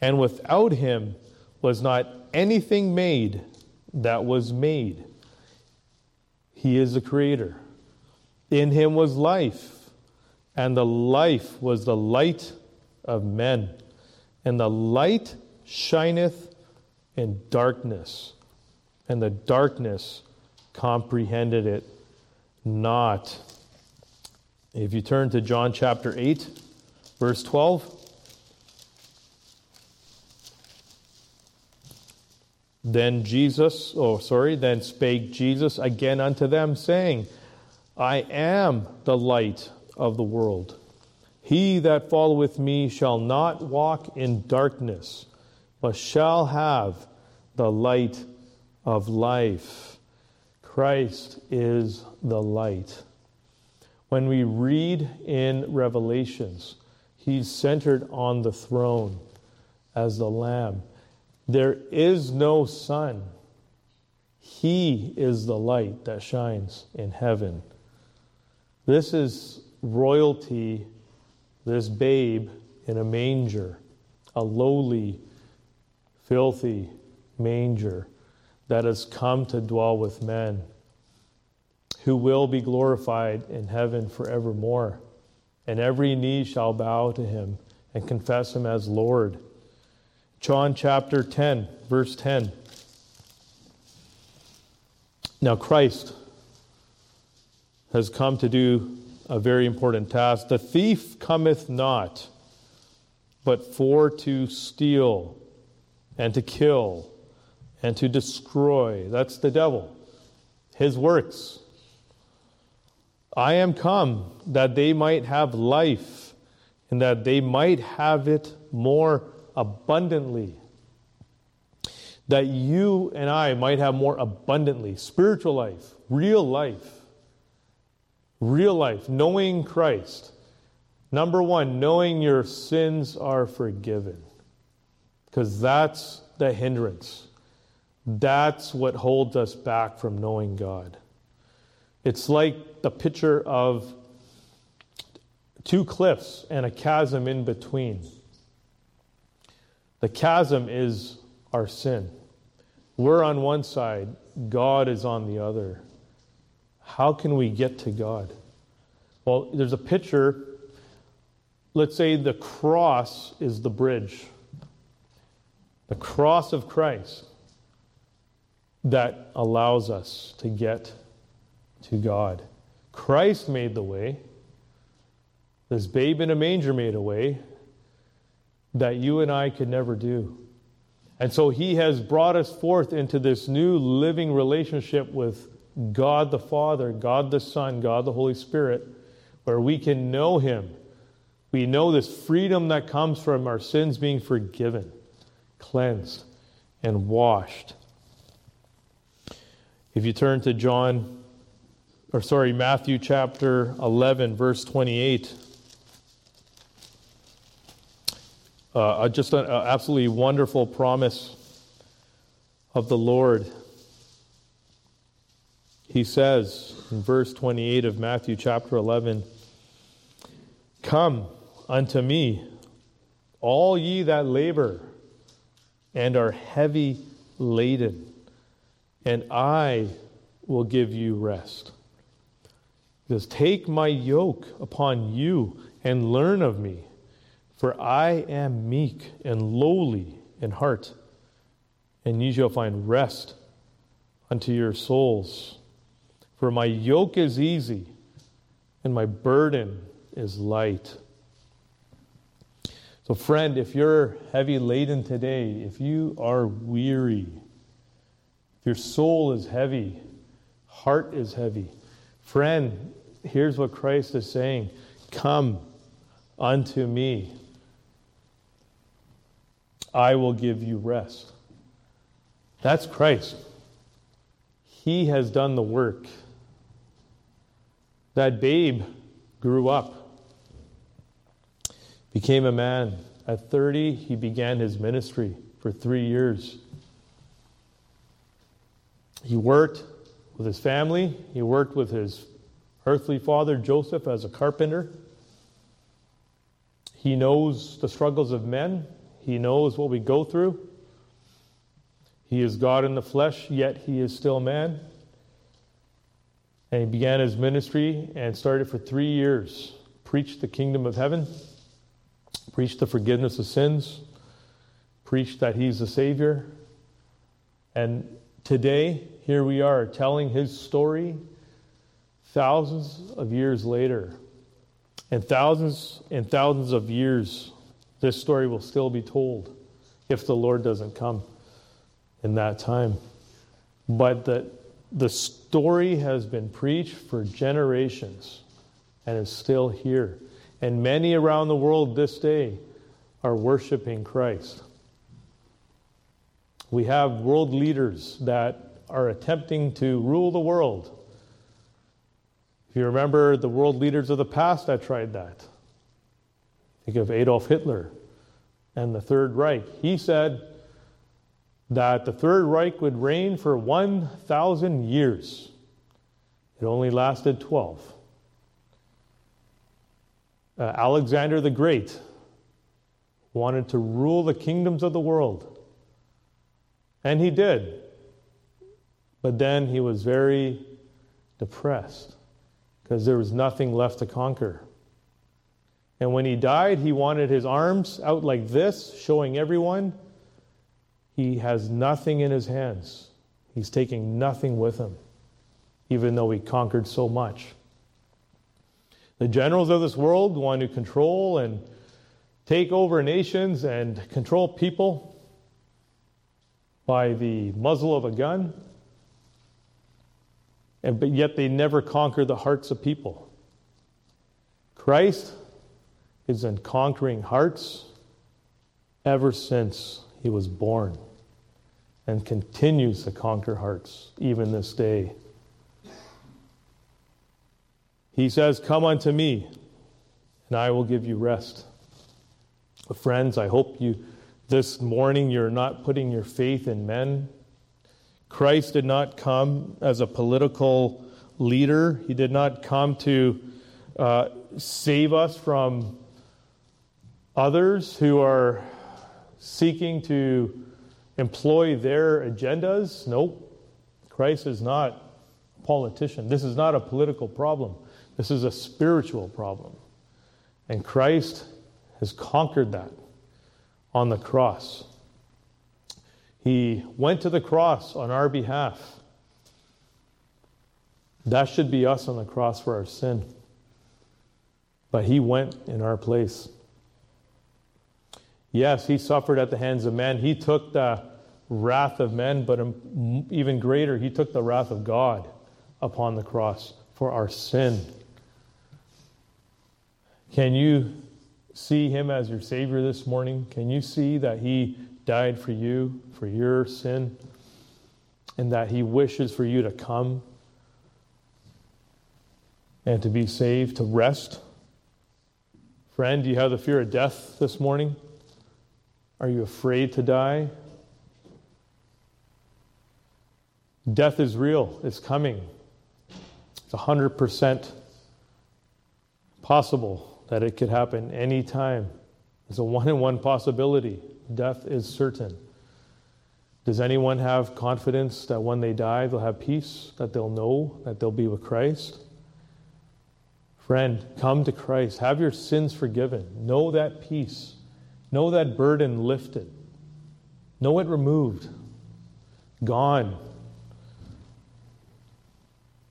and 0.02 0.20
without 0.20 0.74
Him 0.74 1.16
was 1.66 1.82
not 1.82 2.08
anything 2.32 2.94
made 2.94 3.42
that 3.92 4.24
was 4.24 4.54
made. 4.54 5.04
He 6.54 6.78
is 6.78 6.94
the 6.94 7.02
Creator. 7.02 7.56
In 8.52 8.70
Him 8.70 8.94
was 8.94 9.16
life, 9.16 9.90
and 10.56 10.78
the 10.78 10.86
life 10.86 11.60
was 11.60 11.84
the 11.84 11.96
light 11.96 12.54
of 13.04 13.24
men. 13.24 13.72
And 14.46 14.60
the 14.60 14.70
light 14.70 15.34
shineth 15.64 16.54
in 17.18 17.42
darkness, 17.50 18.34
and 19.10 19.20
the 19.20 19.32
darkness 19.32 20.22
comprehended 20.72 21.66
it 21.66 21.84
not. 22.64 23.40
If 24.76 24.94
you 24.94 25.02
turn 25.02 25.32
to 25.32 25.42
John 25.42 25.74
chapter 25.74 26.14
8, 26.16 26.48
verse 27.20 27.42
12. 27.42 28.05
Then 32.88 33.24
Jesus, 33.24 33.96
oh, 33.98 34.20
sorry, 34.20 34.56
then 34.56 34.80
spake 34.80 35.32
Jesus 35.32 35.80
again 35.80 36.22
unto 36.22 36.46
them, 36.46 36.76
saying, 36.76 37.26
I 37.98 38.18
am 38.18 38.88
the 39.06 39.18
light 39.18 39.72
of 39.98 40.18
the 40.18 40.24
world. 40.24 40.78
He 41.42 41.80
that 41.80 42.12
followeth 42.12 42.60
me 42.60 42.88
shall 42.90 43.18
not 43.18 43.64
walk 43.64 44.16
in 44.16 44.46
darkness, 44.46 45.26
but 45.82 45.96
shall 45.96 46.46
have 46.46 47.08
the 47.56 47.72
light 47.72 48.24
of 48.86 49.08
life. 49.08 49.98
Christ 50.62 51.40
is 51.50 52.06
the 52.22 52.42
light. 52.42 53.02
When 54.10 54.28
we 54.28 54.44
read 54.44 55.10
in 55.26 55.74
Revelations, 55.74 56.76
he's 57.18 57.50
centered 57.50 58.08
on 58.12 58.44
the 58.44 58.54
throne 58.54 59.18
as 59.96 60.20
the 60.20 60.30
Lamb. 60.30 60.84
There 61.48 61.78
is 61.92 62.32
no 62.32 62.66
sun. 62.66 63.24
He 64.40 65.14
is 65.16 65.46
the 65.46 65.58
light 65.58 66.06
that 66.06 66.22
shines 66.22 66.86
in 66.94 67.12
heaven. 67.12 67.62
This 68.86 69.14
is 69.14 69.62
royalty, 69.82 70.86
this 71.66 71.90
babe 71.90 72.50
in 72.88 72.98
a 72.98 73.04
manger, 73.04 73.80
a 74.36 74.44
lowly, 74.44 75.20
filthy 76.24 76.90
manger 77.38 78.08
that 78.68 78.84
has 78.84 79.06
come 79.06 79.46
to 79.48 79.62
dwell 79.62 79.98
with 79.98 80.24
men, 80.24 80.62
who 82.04 82.16
will 82.16 82.48
be 82.48 82.62
glorified 82.62 83.50
in 83.50 83.68
heaven 83.68 84.10
forevermore. 84.10 85.00
And 85.68 85.80
every 85.80 86.16
knee 86.16 86.44
shall 86.44 86.74
bow 86.74 87.12
to 87.14 87.26
him 87.26 87.58
and 87.94 88.08
confess 88.08 88.56
him 88.56 88.66
as 88.66 88.88
Lord. 88.88 89.40
John 90.46 90.76
chapter 90.76 91.24
10, 91.24 91.68
verse 91.90 92.16
10. 92.16 92.52
Now, 95.42 95.56
Christ 95.56 96.14
has 97.94 98.12
come 98.12 98.38
to 98.38 98.48
do 98.48 98.96
a 99.28 99.40
very 99.40 99.66
important 99.66 100.12
task. 100.12 100.50
The 100.50 100.60
thief 100.60 101.18
cometh 101.18 101.68
not, 101.68 102.28
but 103.44 103.74
for 103.74 104.12
to 104.12 104.46
steal 104.46 105.36
and 106.16 106.32
to 106.36 106.44
kill 106.44 107.10
and 107.82 107.98
to 107.98 108.08
destroy. 108.08 109.10
That's 109.10 109.40
the 109.40 109.50
devil, 109.50 109.98
his 110.76 110.96
works. 110.96 111.58
I 113.36 113.56
am 113.56 113.74
come 113.74 114.32
that 114.46 114.76
they 114.76 114.94
might 114.94 115.26
have 115.26 115.56
life 115.56 116.36
and 116.92 117.02
that 117.02 117.24
they 117.24 117.42
might 117.42 117.80
have 117.80 118.28
it 118.28 118.54
more 118.72 119.32
abundantly. 119.56 120.56
That 122.28 122.48
you 122.48 123.12
and 123.16 123.30
I 123.30 123.54
might 123.54 123.80
have 123.80 123.94
more 123.94 124.18
abundantly 124.18 124.96
spiritual 124.96 125.54
life, 125.54 125.84
real 126.10 126.48
life, 126.48 127.02
real 128.40 128.74
life, 128.74 129.08
knowing 129.10 129.64
Christ. 129.64 130.32
Number 131.12 131.42
one, 131.44 131.80
knowing 131.80 132.22
your 132.22 132.44
sins 132.44 133.16
are 133.16 133.46
forgiven. 133.46 134.24
Because 135.26 135.62
that's 135.62 136.22
the 136.38 136.52
hindrance. 136.52 137.28
That's 138.06 138.74
what 138.74 138.96
holds 138.96 139.36
us 139.36 139.56
back 139.56 140.00
from 140.00 140.18
knowing 140.20 140.56
God. 140.56 140.98
It's 142.04 142.30
like 142.30 142.82
the 142.82 142.92
picture 142.92 143.42
of 143.42 143.92
two 145.64 145.86
cliffs 145.86 146.46
and 146.50 146.66
a 146.66 146.72
chasm 146.72 147.28
in 147.28 147.44
between. 147.44 148.04
The 150.06 150.10
chasm 150.10 150.70
is 150.70 151.18
our 151.52 151.66
sin. 151.66 152.12
We're 152.96 153.24
on 153.24 153.42
one 153.42 153.64
side, 153.64 154.08
God 154.50 154.88
is 154.88 155.04
on 155.04 155.26
the 155.26 155.44
other. 155.44 155.82
How 156.80 157.12
can 157.12 157.36
we 157.36 157.50
get 157.50 157.80
to 157.80 157.90
God? 157.90 158.32
Well, 159.26 159.50
there's 159.52 159.74
a 159.74 159.80
picture. 159.80 160.60
Let's 161.74 161.96
say 161.96 162.18
the 162.18 162.36
cross 162.36 163.34
is 163.40 163.64
the 163.64 163.72
bridge, 163.72 164.26
the 165.88 165.96
cross 165.96 166.54
of 166.54 166.70
Christ 166.70 167.26
that 168.84 169.32
allows 169.36 169.90
us 169.90 170.36
to 170.38 170.50
get 170.50 170.94
to 171.90 171.96
God. 171.96 172.44
Christ 172.92 173.50
made 173.50 173.74
the 173.74 173.82
way. 173.82 174.20
This 175.70 175.88
babe 175.88 176.22
in 176.22 176.30
a 176.30 176.36
manger 176.36 176.74
made 176.74 176.94
a 176.94 177.02
way 177.02 177.40
that 178.76 178.98
you 178.98 179.22
and 179.22 179.32
I 179.32 179.50
could 179.50 179.70
never 179.70 179.96
do. 179.96 180.38
And 181.20 181.32
so 181.32 181.50
he 181.50 181.76
has 181.76 182.02
brought 182.02 182.36
us 182.36 182.54
forth 182.54 182.94
into 182.94 183.20
this 183.20 183.48
new 183.48 183.78
living 183.78 184.34
relationship 184.34 185.12
with 185.12 185.50
God 185.92 186.30
the 186.30 186.40
Father, 186.40 186.92
God 186.92 187.32
the 187.32 187.40
Son, 187.40 187.82
God 187.82 188.06
the 188.06 188.12
Holy 188.12 188.34
Spirit, 188.34 188.88
where 189.46 189.60
we 189.60 189.78
can 189.78 190.12
know 190.12 190.40
Him. 190.40 190.76
We 191.52 191.66
know 191.66 191.92
this 191.92 192.24
freedom 192.26 192.68
that 192.70 192.88
comes 192.88 193.22
from 193.22 193.48
our 193.48 193.60
sins 193.60 193.98
being 193.98 194.20
forgiven, 194.20 194.92
cleansed, 195.58 196.24
and 196.84 197.08
washed. 197.08 197.74
If 199.94 200.06
you 200.06 200.12
turn 200.12 200.42
to 200.42 200.54
John, 200.54 201.24
or 202.12 202.22
sorry, 202.22 202.52
Matthew 202.52 203.00
chapter 203.00 203.76
11, 203.80 204.36
verse 204.36 204.66
28. 204.66 205.34
Uh, 208.76 209.08
just 209.08 209.32
an 209.32 209.46
absolutely 209.46 210.10
wonderful 210.10 210.68
promise 210.68 211.34
of 212.74 212.90
the 212.90 212.98
Lord. 212.98 213.46
He 215.88 216.04
says 216.04 216.76
in 216.92 217.02
verse 217.02 217.34
28 217.34 217.86
of 217.86 218.00
Matthew 218.00 218.36
chapter 218.36 218.76
11 218.76 219.24
Come 220.84 221.26
unto 221.70 222.02
me, 222.02 222.46
all 223.40 223.78
ye 223.78 224.04
that 224.04 224.26
labor 224.26 224.82
and 225.94 226.18
are 226.18 226.32
heavy 226.32 227.00
laden, 227.40 228.14
and 229.06 229.24
I 229.32 229.88
will 230.48 230.66
give 230.66 230.92
you 230.92 231.16
rest. 231.16 231.72
He 233.08 233.14
says, 233.14 233.26
Take 233.26 233.70
my 233.70 233.88
yoke 233.88 234.46
upon 234.60 235.14
you 235.14 235.62
and 235.86 236.12
learn 236.12 236.42
of 236.42 236.60
me, 236.60 236.84
for 237.58 237.80
I 237.80 238.26
am 238.28 238.70
meek 238.70 239.12
and 239.24 239.42
lowly 239.42 240.20
in 240.42 240.52
heart, 240.52 240.94
and 242.04 242.22
ye 242.22 242.32
shall 242.32 242.50
find 242.50 242.88
rest 242.88 243.36
unto 244.30 244.52
your 244.52 244.74
souls. 244.74 245.60
For 246.38 246.52
my 246.52 246.66
yoke 246.66 247.18
is 247.18 247.40
easy 247.40 247.88
and 248.84 248.94
my 248.94 249.06
burden 249.06 249.82
is 250.16 250.38
light. 250.38 250.96
So, 253.04 253.14
friend, 253.14 253.58
if 253.58 253.76
you're 253.76 254.18
heavy 254.32 254.60
laden 254.60 255.04
today, 255.04 255.62
if 255.62 255.80
you 255.80 256.16
are 256.20 256.48
weary, 256.48 257.28
if 258.60 258.66
your 258.66 258.76
soul 258.76 259.32
is 259.32 259.46
heavy, 259.46 260.00
heart 260.68 261.14
is 261.14 261.34
heavy, 261.34 261.70
friend, 262.22 262.94
here's 263.24 263.58
what 263.58 263.72
Christ 263.72 264.16
is 264.16 264.30
saying 264.30 264.70
Come 265.12 265.60
unto 266.38 266.88
me. 266.88 267.32
I 269.96 270.16
will 270.16 270.34
give 270.34 270.62
you 270.62 270.78
rest. 270.78 271.32
That's 272.62 272.86
Christ. 272.86 273.38
He 274.66 275.06
has 275.06 275.32
done 275.32 275.56
the 275.56 275.62
work. 275.64 276.06
That 278.14 278.42
babe 278.42 278.84
grew 279.40 279.70
up, 279.70 280.20
became 282.14 282.46
a 282.46 282.52
man. 282.52 282.98
At 283.26 283.50
30, 283.50 283.96
he 283.96 284.16
began 284.16 284.60
his 284.60 284.78
ministry 284.78 285.36
for 285.60 285.72
three 285.72 286.06
years. 286.06 286.58
He 289.24 289.38
worked 289.38 289.84
with 290.38 290.46
his 290.46 290.60
family, 290.60 291.18
he 291.34 291.42
worked 291.42 291.76
with 291.76 291.90
his 291.90 292.26
earthly 292.86 293.18
father, 293.18 293.58
Joseph, 293.58 294.08
as 294.08 294.26
a 294.26 294.30
carpenter. 294.30 294.92
He 296.96 297.16
knows 297.16 297.80
the 297.80 297.88
struggles 297.88 298.32
of 298.32 298.46
men, 298.46 298.86
he 299.26 299.40
knows 299.40 299.78
what 299.78 299.90
we 299.90 300.00
go 300.00 300.24
through. 300.24 300.60
He 302.30 302.42
is 302.42 302.58
God 302.58 302.86
in 302.86 302.96
the 302.96 303.02
flesh, 303.02 303.50
yet 303.50 303.78
he 303.78 304.00
is 304.00 304.16
still 304.16 304.40
man. 304.40 304.80
And 306.72 306.82
he 306.82 306.88
began 306.88 307.20
his 307.20 307.36
ministry 307.36 308.10
and 308.16 308.38
started 308.38 308.70
for 308.70 308.78
three 308.78 309.12
years. 309.12 309.74
Preached 310.04 310.42
the 310.42 310.48
kingdom 310.48 310.86
of 310.86 310.96
heaven, 310.96 311.28
preached 312.54 312.80
the 312.80 312.88
forgiveness 312.88 313.40
of 313.40 313.48
sins, 313.48 314.02
preached 315.04 315.40
that 315.40 315.56
he's 315.56 315.80
the 315.80 315.88
Savior. 315.88 316.46
And 317.74 318.18
today, 318.44 319.08
here 319.22 319.44
we 319.44 319.62
are 319.62 319.86
telling 319.88 320.30
his 320.30 320.58
story 320.58 321.16
thousands 322.34 323.12
of 323.14 323.34
years 323.34 323.66
later. 323.66 324.14
And 325.10 325.24
thousands 325.24 326.02
and 326.12 326.30
thousands 326.30 326.72
of 326.72 326.90
years, 326.90 327.52
this 328.02 328.20
story 328.20 328.48
will 328.48 328.62
still 328.62 328.90
be 328.90 329.02
told 329.02 329.56
if 330.10 330.28
the 330.28 330.36
Lord 330.36 330.64
doesn't 330.64 330.96
come 330.96 331.24
in 332.24 332.36
that 332.36 332.60
time. 332.60 332.96
But 333.88 334.26
that 334.26 334.46
the 334.92 335.10
story 335.10 335.96
has 335.98 336.26
been 336.26 336.50
preached 336.50 336.96
for 336.96 337.24
generations 337.24 338.42
and 339.06 339.18
is 339.18 339.32
still 339.32 339.70
here. 339.70 340.18
And 340.62 340.82
many 340.82 341.14
around 341.14 341.48
the 341.48 341.56
world 341.56 341.96
this 341.96 342.18
day 342.18 342.58
are 343.24 343.36
worshiping 343.36 344.04
Christ. 344.04 344.64
We 346.72 346.86
have 346.86 347.22
world 347.22 347.54
leaders 347.54 348.18
that 348.22 348.76
are 348.90 349.10
attempting 349.10 349.74
to 349.76 350.00
rule 350.02 350.32
the 350.32 350.40
world. 350.40 350.92
If 352.70 352.76
you 352.76 352.86
remember 352.86 353.38
the 353.38 353.50
world 353.50 353.78
leaders 353.78 354.10
of 354.10 354.18
the 354.18 354.26
past 354.26 354.68
that 354.68 354.84
tried 354.84 355.14
that, 355.14 355.46
think 356.86 356.98
of 356.98 357.12
Adolf 357.12 357.48
Hitler 357.48 357.92
and 358.76 358.94
the 358.94 359.02
Third 359.02 359.36
Reich. 359.36 359.68
He 359.82 359.98
said, 359.98 360.42
that 361.70 362.06
the 362.06 362.12
Third 362.12 362.46
Reich 362.46 362.82
would 362.82 362.98
reign 362.98 363.38
for 363.38 363.58
1,000 363.58 364.84
years. 364.84 365.52
It 366.62 366.66
only 366.66 366.90
lasted 366.90 367.40
12. 367.40 367.94
Uh, 370.58 370.64
Alexander 370.78 371.42
the 371.42 371.50
Great 371.50 372.00
wanted 373.34 373.68
to 373.70 373.78
rule 373.78 374.24
the 374.24 374.34
kingdoms 374.34 374.84
of 374.84 374.94
the 374.94 375.00
world. 375.00 375.60
And 377.04 377.20
he 377.20 377.30
did. 377.30 377.82
But 379.22 379.38
then 379.38 379.68
he 379.68 379.80
was 379.80 380.04
very 380.04 380.66
depressed 381.40 382.16
because 382.84 383.06
there 383.06 383.18
was 383.18 383.34
nothing 383.34 383.74
left 383.74 384.00
to 384.00 384.06
conquer. 384.06 384.62
And 386.00 386.14
when 386.14 386.26
he 386.26 386.36
died, 386.36 386.80
he 386.80 386.92
wanted 386.92 387.30
his 387.30 387.46
arms 387.46 388.02
out 388.04 388.24
like 388.24 388.48
this, 388.48 388.94
showing 389.00 389.38
everyone 389.38 389.94
he 391.16 391.38
has 391.38 391.70
nothing 391.70 392.20
in 392.20 392.32
his 392.32 392.46
hands. 392.46 393.10
He's 393.54 393.70
taking 393.70 394.20
nothing 394.20 394.60
with 394.60 394.78
him, 394.78 394.98
even 395.90 396.16
though 396.16 396.30
he 396.30 396.40
conquered 396.40 396.88
so 396.88 397.08
much. 397.08 397.48
The 399.20 399.30
generals 399.30 399.70
of 399.70 399.80
this 399.80 399.96
world 399.96 400.36
want 400.36 400.60
to 400.62 400.68
control 400.68 401.38
and 401.38 401.62
take 402.46 402.74
over 402.74 403.02
nations 403.02 403.64
and 403.64 403.98
control 404.10 404.50
people 404.50 405.16
by 406.86 407.14
the 407.14 407.54
muzzle 407.54 407.96
of 407.96 408.04
a 408.04 408.12
gun, 408.12 408.54
and, 410.84 411.00
but 411.00 411.10
yet 411.10 411.38
they 411.38 411.48
never 411.48 411.82
conquer 411.82 412.26
the 412.26 412.36
hearts 412.36 412.70
of 412.70 412.84
people. 412.84 413.32
Christ 414.76 415.32
is 416.28 416.44
in 416.44 416.58
conquering 416.60 417.22
hearts 417.22 417.86
ever 419.06 419.32
since 419.32 420.02
he 420.24 420.30
was 420.30 420.48
born 420.48 420.98
and 422.08 422.26
continues 422.26 423.04
to 423.04 423.12
conquer 423.12 423.56
hearts 423.56 424.12
even 424.20 424.52
this 424.52 424.74
day. 424.74 425.12
He 428.12 428.30
says, 428.30 428.60
Come 428.60 428.86
unto 428.86 429.12
me, 429.12 429.48
and 430.50 430.58
I 430.58 430.72
will 430.72 430.84
give 430.84 431.06
you 431.06 431.18
rest. 431.18 431.66
Friends, 433.02 433.38
I 433.38 433.48
hope 433.48 433.78
you 433.80 434.06
this 434.48 434.80
morning 434.80 435.32
you're 435.32 435.50
not 435.50 435.84
putting 435.84 436.12
your 436.12 436.24
faith 436.24 436.68
in 436.68 436.86
men. 436.86 437.30
Christ 438.30 438.74
did 438.74 438.86
not 438.86 439.18
come 439.18 439.76
as 439.82 440.02
a 440.02 440.08
political 440.08 441.04
leader, 441.40 442.02
He 442.08 442.14
did 442.14 442.32
not 442.32 442.64
come 442.64 442.96
to 442.98 443.40
uh, 443.98 444.30
save 444.58 445.14
us 445.14 445.38
from 445.38 445.98
others 447.36 447.98
who 447.98 448.20
are 448.20 448.62
seeking 449.40 450.02
to 450.04 450.66
employ 451.18 451.76
their 451.76 452.22
agendas. 452.22 453.08
Nope. 453.08 453.42
Christ 454.10 454.48
is 454.48 454.62
not 454.62 455.02
a 455.60 455.68
politician. 455.68 456.30
This 456.30 456.44
is 456.44 456.56
not 456.56 456.76
a 456.76 456.80
political 456.80 457.28
problem. 457.28 457.76
This 458.18 458.32
is 458.32 458.44
a 458.44 458.52
spiritual 458.52 459.28
problem. 459.30 459.76
And 460.70 460.84
Christ 460.84 461.46
has 462.00 462.12
conquered 462.12 462.72
that 462.72 462.92
on 463.94 464.10
the 464.10 464.18
cross. 464.18 464.86
He 466.44 466.84
went 466.98 467.22
to 467.22 467.30
the 467.30 467.42
cross 467.42 467.96
on 467.96 468.12
our 468.12 468.30
behalf. 468.30 468.80
That 471.26 471.46
should 471.46 471.72
be 471.72 471.86
us 471.86 472.08
on 472.08 472.18
the 472.18 472.26
cross 472.26 472.62
for 472.62 472.76
our 472.76 472.86
sin. 472.86 473.26
But 474.92 475.06
He 475.06 475.20
went 475.20 475.56
in 475.68 475.82
our 475.82 475.98
place. 475.98 476.50
Yes, 478.56 478.88
he 478.88 478.98
suffered 478.98 479.38
at 479.38 479.52
the 479.52 479.58
hands 479.58 479.84
of 479.84 479.94
men. 479.94 480.18
He 480.18 480.34
took 480.34 480.72
the 480.72 481.04
wrath 481.50 482.00
of 482.00 482.14
men, 482.14 482.46
but 482.46 482.58
even 483.30 483.60
greater, 483.60 483.98
he 483.98 484.10
took 484.10 484.32
the 484.32 484.42
wrath 484.42 484.72
of 484.72 484.86
God 484.86 485.28
upon 485.82 486.16
the 486.16 486.24
cross 486.24 486.72
for 486.94 487.12
our 487.12 487.28
sin. 487.28 487.82
Can 490.32 490.54
you 490.54 490.94
see 491.54 491.90
him 491.90 492.10
as 492.10 492.30
your 492.30 492.40
Savior 492.40 492.82
this 492.82 493.06
morning? 493.06 493.46
Can 493.52 493.70
you 493.70 493.82
see 493.82 494.18
that 494.20 494.40
he 494.40 494.78
died 495.04 495.38
for 495.38 495.52
you, 495.52 496.02
for 496.18 496.26
your 496.26 496.66
sin, 496.66 497.18
and 498.38 498.54
that 498.54 498.72
he 498.72 498.84
wishes 498.84 499.36
for 499.36 499.44
you 499.44 499.64
to 499.64 499.72
come 499.72 500.24
and 502.86 503.04
to 503.04 503.10
be 503.10 503.28
saved, 503.28 503.76
to 503.76 503.84
rest? 503.84 504.40
Friend, 505.94 506.24
do 506.24 506.30
you 506.30 506.38
have 506.38 506.52
the 506.52 506.58
fear 506.58 506.80
of 506.80 506.90
death 506.90 507.36
this 507.38 507.60
morning? 507.60 507.98
Are 509.20 509.30
you 509.30 509.44
afraid 509.44 509.94
to 509.94 510.04
die? 510.04 510.50
Death 513.94 514.20
is 514.20 514.36
real, 514.36 514.80
it's 514.84 515.00
coming. 515.00 515.42
It's 516.10 516.74
100% 516.74 517.72
possible 519.42 520.24
that 520.28 520.42
it 520.42 520.58
could 520.58 520.70
happen 520.70 521.12
anytime. 521.12 521.90
It's 522.50 522.58
a 522.58 522.64
one 522.64 522.88
in 522.88 523.00
one 523.00 523.20
possibility. 523.20 524.00
Death 524.34 524.66
is 524.66 524.88
certain. 524.88 525.38
Does 526.66 526.80
anyone 526.80 527.20
have 527.20 527.54
confidence 527.54 528.26
that 528.26 528.40
when 528.40 528.60
they 528.60 528.74
die, 528.74 529.06
they'll 529.06 529.20
have 529.20 529.40
peace, 529.40 529.92
that 529.98 530.14
they'll 530.14 530.30
know 530.30 530.82
that 530.84 531.00
they'll 531.00 531.12
be 531.12 531.28
with 531.28 531.44
Christ? 531.44 532.00
Friend, 533.60 534.04
come 534.20 534.44
to 534.44 534.52
Christ. 534.52 534.98
Have 535.00 535.20
your 535.20 535.32
sins 535.32 535.74
forgiven. 535.74 536.28
Know 536.46 536.72
that 536.72 537.08
peace. 537.08 537.55
Know 538.16 538.32
that 538.32 538.56
burden 538.56 539.04
lifted. 539.04 539.52
Know 540.62 540.80
it 540.80 540.88
removed. 540.88 541.50
Gone. 542.64 543.18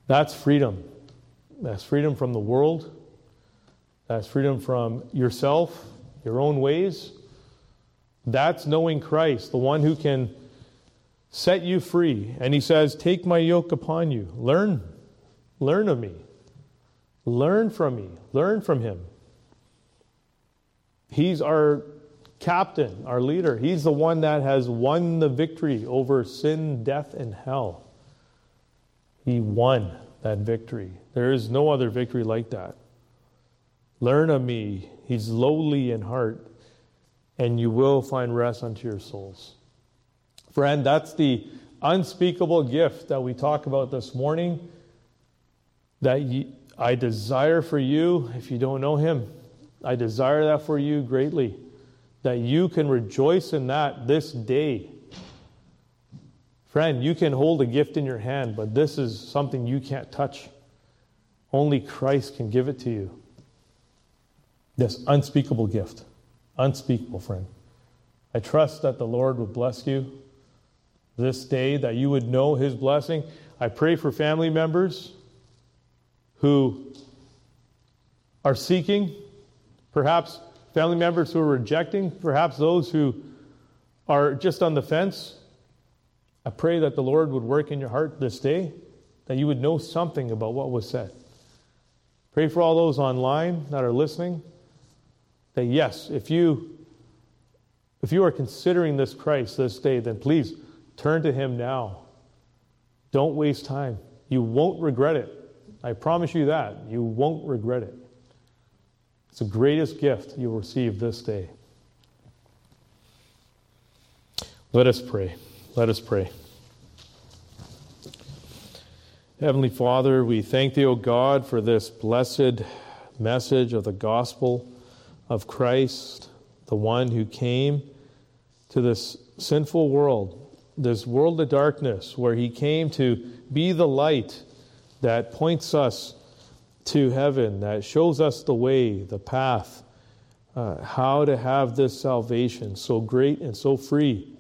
That's 0.07 0.33
freedom. 0.33 0.85
That's 1.61 1.85
freedom 1.85 2.17
from 2.17 2.33
the 2.33 2.39
world. 2.39 2.91
That's 4.09 4.27
freedom 4.27 4.59
from 4.59 5.03
yourself, 5.13 5.85
your 6.25 6.41
own 6.41 6.63
ways. 6.63 7.13
That's 8.25 8.65
knowing 8.65 9.01
Christ, 9.01 9.51
the 9.51 9.59
one 9.59 9.83
who 9.83 9.95
can 9.95 10.35
set 11.29 11.61
you 11.61 11.79
free. 11.79 12.35
And 12.41 12.55
he 12.55 12.61
says, 12.61 12.95
Take 12.95 13.27
my 13.27 13.37
yoke 13.37 13.71
upon 13.71 14.11
you. 14.11 14.33
Learn. 14.35 14.81
Learn 15.61 15.91
of 15.91 15.99
me. 15.99 16.15
Learn 17.27 17.69
from 17.69 17.97
me. 17.97 18.09
Learn 18.33 18.63
from 18.63 18.81
him. 18.81 19.05
He's 21.11 21.43
our 21.43 21.83
captain, 22.45 23.05
our 23.07 23.23
leader. 23.23 23.57
He's 23.57 23.85
the 23.85 23.93
one 23.93 24.21
that 24.21 24.43
has 24.43 24.69
won 24.69 25.19
the 25.19 25.31
victory 25.31 25.87
over 25.87 26.25
sin, 26.25 26.85
death, 26.85 27.15
and 27.15 27.35
hell. 27.35 27.87
He 29.25 29.41
won 29.41 29.97
that 30.23 30.39
victory. 30.39 30.93
There 31.15 31.33
is 31.33 31.49
no 31.49 31.71
other 31.71 31.89
victory 31.89 32.23
like 32.23 32.51
that. 32.51 32.77
Learn 34.01 34.29
of 34.29 34.43
me. 34.43 34.91
He's 35.07 35.29
lowly 35.29 35.91
in 35.91 36.03
heart, 36.03 36.47
and 37.39 37.59
you 37.59 37.71
will 37.71 38.03
find 38.03 38.37
rest 38.37 38.63
unto 38.63 38.89
your 38.89 39.01
souls. 39.01 39.55
Friend, 40.53 40.85
that's 40.85 41.15
the 41.15 41.47
unspeakable 41.81 42.65
gift 42.65 43.09
that 43.09 43.23
we 43.23 43.33
talk 43.33 43.65
about 43.65 43.91
this 43.91 44.15
morning 44.15 44.69
that 46.03 46.47
I 46.77 46.95
desire 46.95 47.63
for 47.63 47.79
you 47.79 48.31
if 48.37 48.51
you 48.51 48.59
don't 48.59 48.83
know 48.83 48.97
him. 48.97 49.33
I 49.83 49.97
desire 49.97 50.45
that 50.45 50.67
for 50.67 50.79
you 50.79 51.01
greatly, 51.03 51.57
that 52.25 52.39
you 52.39 52.69
can 52.69 52.89
rejoice 52.89 53.53
in 53.53 53.69
that 53.69 54.09
this 54.09 54.33
day 54.33 54.91
Friend, 56.75 57.05
you 57.05 57.15
can 57.15 57.33
hold 57.33 57.63
a 57.63 57.67
gift 57.67 57.97
in 57.97 58.05
your 58.05 58.19
hand, 58.19 58.57
but 58.57 58.75
this 58.75 58.99
is 58.99 59.17
something 59.17 59.65
you 59.65 59.79
can't 59.79 60.11
touch. 60.11 60.49
Only 61.53 61.79
Christ 61.79 62.37
can 62.37 62.51
give 62.51 62.67
it 62.67 62.81
to 62.81 62.91
you. 62.91 63.23
This 64.77 65.05
unspeakable 65.07 65.69
gift. 65.69 66.03
Unspeakable, 66.59 67.21
friend. 67.21 67.47
I 68.35 68.41
trust 68.41 68.83
that 68.83 68.99
the 68.99 69.07
Lord 69.07 69.39
will 69.39 69.47
bless 69.47 69.87
you 69.87 70.21
this 71.17 71.45
day, 71.45 71.77
that 71.77 71.95
you 71.95 72.11
would 72.11 72.27
know 72.27 72.57
his 72.57 72.75
blessing. 72.75 73.23
I 73.61 73.69
pray 73.69 73.95
for 73.95 74.11
family 74.11 74.51
members 74.51 75.13
who 76.39 76.93
are 78.45 78.57
seeking, 78.57 79.15
perhaps 79.93 80.41
family 80.75 80.97
members 80.97 81.33
who 81.33 81.39
are 81.39 81.47
rejecting, 81.47 82.11
perhaps 82.11 82.57
those 82.57 82.91
who 82.91 83.15
are 84.09 84.35
just 84.35 84.63
on 84.63 84.75
the 84.75 84.83
fence. 84.83 85.37
I 86.45 86.51
pray 86.51 86.81
that 86.81 86.97
the 86.97 87.03
Lord 87.03 87.31
would 87.31 87.45
work 87.45 87.71
in 87.71 87.81
your 87.81 87.89
heart 87.89 88.21
this 88.21 88.41
day, 88.41 88.73
that 89.27 89.39
you 89.39 89.47
would 89.47 89.61
know 89.61 89.79
something 89.79 90.33
about 90.33 90.53
what 90.53 90.71
was 90.71 90.89
said. 90.89 91.11
Pray 92.33 92.49
for 92.49 92.61
all 92.61 92.75
those 92.75 92.99
online 92.99 93.65
that 93.71 93.85
are 93.85 93.93
listening. 93.93 94.43
That 95.55 95.67
yes, 95.67 96.11
if 96.11 96.31
you 96.31 96.77
if 98.03 98.13
you 98.13 98.23
are 98.25 98.33
considering 98.33 98.99
this 98.99 99.15
Christ 99.15 99.57
this 99.57 99.79
day, 99.79 100.01
then 100.01 100.19
please 100.19 100.55
turn 100.97 101.23
to 101.23 101.33
him 101.33 101.57
now. 101.57 102.01
Don't 103.13 103.37
waste 103.37 103.65
time. 103.65 103.99
You 104.29 104.43
won't 104.43 104.83
regret 104.83 105.17
it. 105.17 105.31
I 105.83 105.93
promise 105.93 106.35
you 106.35 106.47
that. 106.47 106.77
You 106.89 107.03
won't 107.03 107.49
regret 107.49 107.85
it. 107.85 107.95
It's 109.35 109.41
the 109.41 109.47
greatest 109.47 110.01
gift 110.01 110.39
you'll 110.39 110.57
receive 110.57 111.01
this 111.01 111.21
day. 111.21 111.51
Let 114.73 114.87
us 114.87 115.03
pray. 115.03 115.35
Let 115.75 115.89
us 115.89 115.99
pray. 115.99 116.31
Heavenly 119.41 119.71
Father, 119.71 120.25
we 120.25 120.41
thank 120.41 120.75
Thee, 120.75 120.85
O 120.85 120.95
God, 120.95 121.45
for 121.45 121.61
this 121.61 121.91
blessed 121.91 122.63
message 123.19 123.73
of 123.73 123.83
the 123.83 123.91
gospel 123.91 124.73
of 125.29 125.49
Christ, 125.49 126.29
the 126.67 126.77
one 126.77 127.11
who 127.11 127.25
came 127.25 127.83
to 128.69 128.81
this 128.81 129.17
sinful 129.39 129.89
world, 129.89 130.57
this 130.79 131.09
world 131.09 131.41
of 131.41 131.49
darkness, 131.49 132.17
where 132.17 132.37
He 132.37 132.49
came 132.49 132.89
to 132.91 133.17
be 133.53 133.73
the 133.73 133.89
light 133.89 134.45
that 135.01 135.33
points 135.33 135.75
us 135.75 136.15
to 136.87 137.11
heaven, 137.11 137.61
that 137.61 137.85
shows 137.85 138.21
us 138.21 138.43
the 138.43 138.55
way, 138.55 139.05
the 139.05 139.19
path, 139.19 139.83
uh, 140.57 140.83
how 140.83 141.25
to 141.25 141.37
have 141.37 141.77
this 141.77 141.99
salvation 141.99 142.77
so 142.77 143.01
great 143.01 143.41
and 143.41 143.57
so 143.57 143.77
free. 143.77 144.37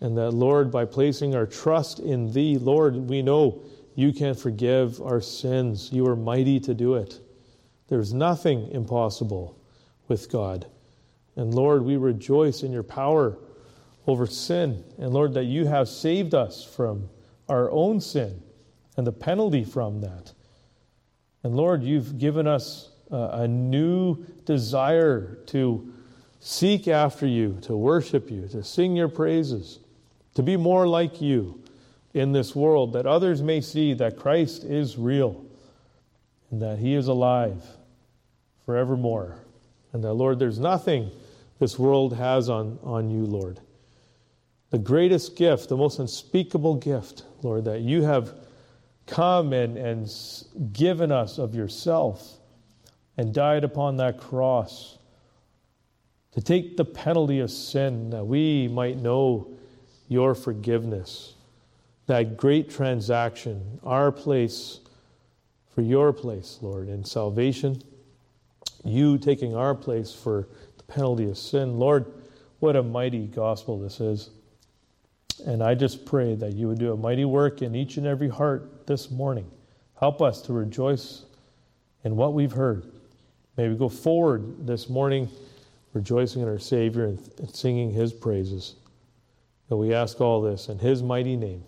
And 0.00 0.16
that, 0.16 0.30
Lord, 0.30 0.70
by 0.70 0.84
placing 0.84 1.34
our 1.34 1.46
trust 1.46 1.98
in 1.98 2.32
Thee, 2.32 2.56
Lord, 2.56 2.94
we 2.94 3.22
know 3.22 3.62
you 3.96 4.12
can 4.12 4.34
forgive 4.34 5.02
our 5.02 5.20
sins. 5.20 5.90
You 5.92 6.06
are 6.06 6.14
mighty 6.14 6.60
to 6.60 6.74
do 6.74 6.94
it. 6.94 7.18
There's 7.88 8.14
nothing 8.14 8.70
impossible 8.70 9.58
with 10.06 10.30
God. 10.30 10.66
And 11.34 11.54
Lord, 11.54 11.84
we 11.84 11.96
rejoice 11.96 12.62
in 12.62 12.72
your 12.72 12.82
power 12.82 13.38
over 14.06 14.26
sin. 14.26 14.84
And 14.98 15.12
Lord, 15.12 15.34
that 15.34 15.44
you 15.44 15.66
have 15.66 15.88
saved 15.88 16.34
us 16.34 16.64
from 16.64 17.08
our 17.48 17.70
own 17.70 18.00
sin 18.00 18.42
and 18.96 19.06
the 19.06 19.12
penalty 19.12 19.64
from 19.64 20.00
that. 20.02 20.32
And 21.42 21.56
Lord, 21.56 21.82
you've 21.82 22.18
given 22.18 22.46
us 22.46 22.90
a 23.10 23.48
new 23.48 24.24
desire 24.44 25.38
to 25.46 25.92
seek 26.40 26.88
after 26.88 27.26
you, 27.26 27.58
to 27.62 27.76
worship 27.76 28.30
you, 28.30 28.48
to 28.48 28.62
sing 28.62 28.96
your 28.96 29.08
praises 29.08 29.80
to 30.38 30.42
be 30.44 30.56
more 30.56 30.86
like 30.86 31.20
you 31.20 31.60
in 32.14 32.30
this 32.30 32.54
world, 32.54 32.92
that 32.92 33.06
others 33.06 33.42
may 33.42 33.60
see 33.60 33.92
that 33.94 34.16
Christ 34.16 34.62
is 34.62 34.96
real 34.96 35.44
and 36.52 36.62
that 36.62 36.78
he 36.78 36.94
is 36.94 37.08
alive 37.08 37.60
forevermore. 38.64 39.36
And 39.92 40.04
that, 40.04 40.12
Lord, 40.12 40.38
there's 40.38 40.60
nothing 40.60 41.10
this 41.58 41.76
world 41.76 42.14
has 42.14 42.48
on, 42.48 42.78
on 42.84 43.10
you, 43.10 43.24
Lord. 43.24 43.58
The 44.70 44.78
greatest 44.78 45.34
gift, 45.34 45.70
the 45.70 45.76
most 45.76 45.98
unspeakable 45.98 46.76
gift, 46.76 47.24
Lord, 47.42 47.64
that 47.64 47.80
you 47.80 48.02
have 48.02 48.32
come 49.08 49.52
and, 49.52 49.76
and 49.76 50.08
given 50.72 51.10
us 51.10 51.38
of 51.38 51.54
yourself 51.54 52.38
and 53.16 53.34
died 53.34 53.64
upon 53.64 53.96
that 53.96 54.18
cross 54.18 54.98
to 56.32 56.40
take 56.40 56.76
the 56.76 56.84
penalty 56.84 57.40
of 57.40 57.50
sin 57.50 58.10
that 58.10 58.24
we 58.24 58.68
might 58.68 58.98
know 58.98 59.48
your 60.08 60.34
forgiveness, 60.34 61.34
that 62.06 62.36
great 62.36 62.70
transaction, 62.70 63.80
our 63.82 64.12
place 64.12 64.80
for 65.74 65.82
your 65.82 66.12
place, 66.12 66.58
Lord, 66.60 66.88
in 66.88 67.04
salvation, 67.04 67.82
you 68.84 69.18
taking 69.18 69.54
our 69.56 69.74
place 69.74 70.14
for 70.14 70.48
the 70.76 70.82
penalty 70.84 71.28
of 71.28 71.36
sin. 71.36 71.78
Lord, 71.78 72.06
what 72.60 72.76
a 72.76 72.82
mighty 72.82 73.26
gospel 73.26 73.78
this 73.78 74.00
is. 74.00 74.30
And 75.40 75.62
I 75.62 75.74
just 75.74 76.04
pray 76.04 76.34
that 76.36 76.54
you 76.54 76.68
would 76.68 76.78
do 76.78 76.92
a 76.92 76.96
mighty 76.96 77.24
work 77.24 77.62
in 77.62 77.74
each 77.74 77.96
and 77.96 78.06
every 78.06 78.28
heart 78.28 78.86
this 78.86 79.10
morning. 79.10 79.50
Help 79.98 80.22
us 80.22 80.42
to 80.42 80.52
rejoice 80.52 81.24
in 82.04 82.16
what 82.16 82.34
we've 82.34 82.52
heard. 82.52 82.84
May 83.56 83.68
we 83.68 83.74
go 83.74 83.88
forward 83.88 84.66
this 84.66 84.88
morning 84.88 85.28
rejoicing 85.92 86.42
in 86.42 86.48
our 86.48 86.58
Savior 86.58 87.06
and 87.06 87.54
singing 87.54 87.90
his 87.90 88.12
praises. 88.12 88.76
And 89.70 89.78
we 89.78 89.94
ask 89.94 90.20
all 90.20 90.40
this 90.40 90.68
in 90.68 90.78
his 90.78 91.02
mighty 91.02 91.36
name. 91.36 91.64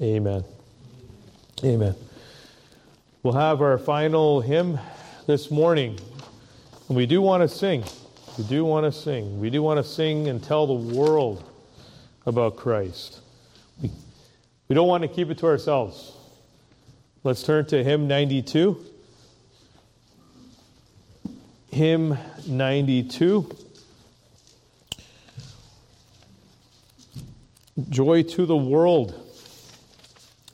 Amen. 0.00 0.44
Amen. 1.64 1.94
We'll 3.22 3.34
have 3.34 3.60
our 3.60 3.78
final 3.78 4.40
hymn 4.40 4.78
this 5.26 5.50
morning. 5.50 5.98
And 6.88 6.96
we 6.96 7.06
do 7.06 7.22
want 7.22 7.42
to 7.42 7.48
sing. 7.48 7.84
We 8.38 8.44
do 8.44 8.64
want 8.64 8.84
to 8.84 8.92
sing. 8.92 9.38
We 9.40 9.50
do 9.50 9.62
want 9.62 9.78
to 9.78 9.84
sing 9.84 10.28
and 10.28 10.42
tell 10.42 10.66
the 10.66 10.96
world 10.96 11.49
about 12.26 12.56
Christ. 12.56 13.20
We, 13.80 13.90
we 14.68 14.74
don't 14.74 14.88
want 14.88 15.02
to 15.02 15.08
keep 15.08 15.30
it 15.30 15.38
to 15.38 15.46
ourselves. 15.46 16.16
Let's 17.22 17.42
turn 17.42 17.66
to 17.66 17.84
hymn 17.84 18.08
92. 18.08 18.84
Hymn 21.70 22.16
92. 22.46 23.56
Joy 27.88 28.22
to 28.22 28.46
the 28.46 28.56
world. 28.56 29.14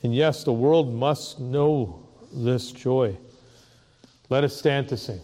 And 0.03 0.15
yes, 0.15 0.45
the 0.45 0.53
world 0.53 0.95
must 0.95 1.41
know 1.41 2.07
this 2.33 2.71
joy. 2.71 3.17
Let 4.29 4.45
us 4.45 4.57
stand 4.57 4.89
to 4.91 4.97
sing. 4.97 5.21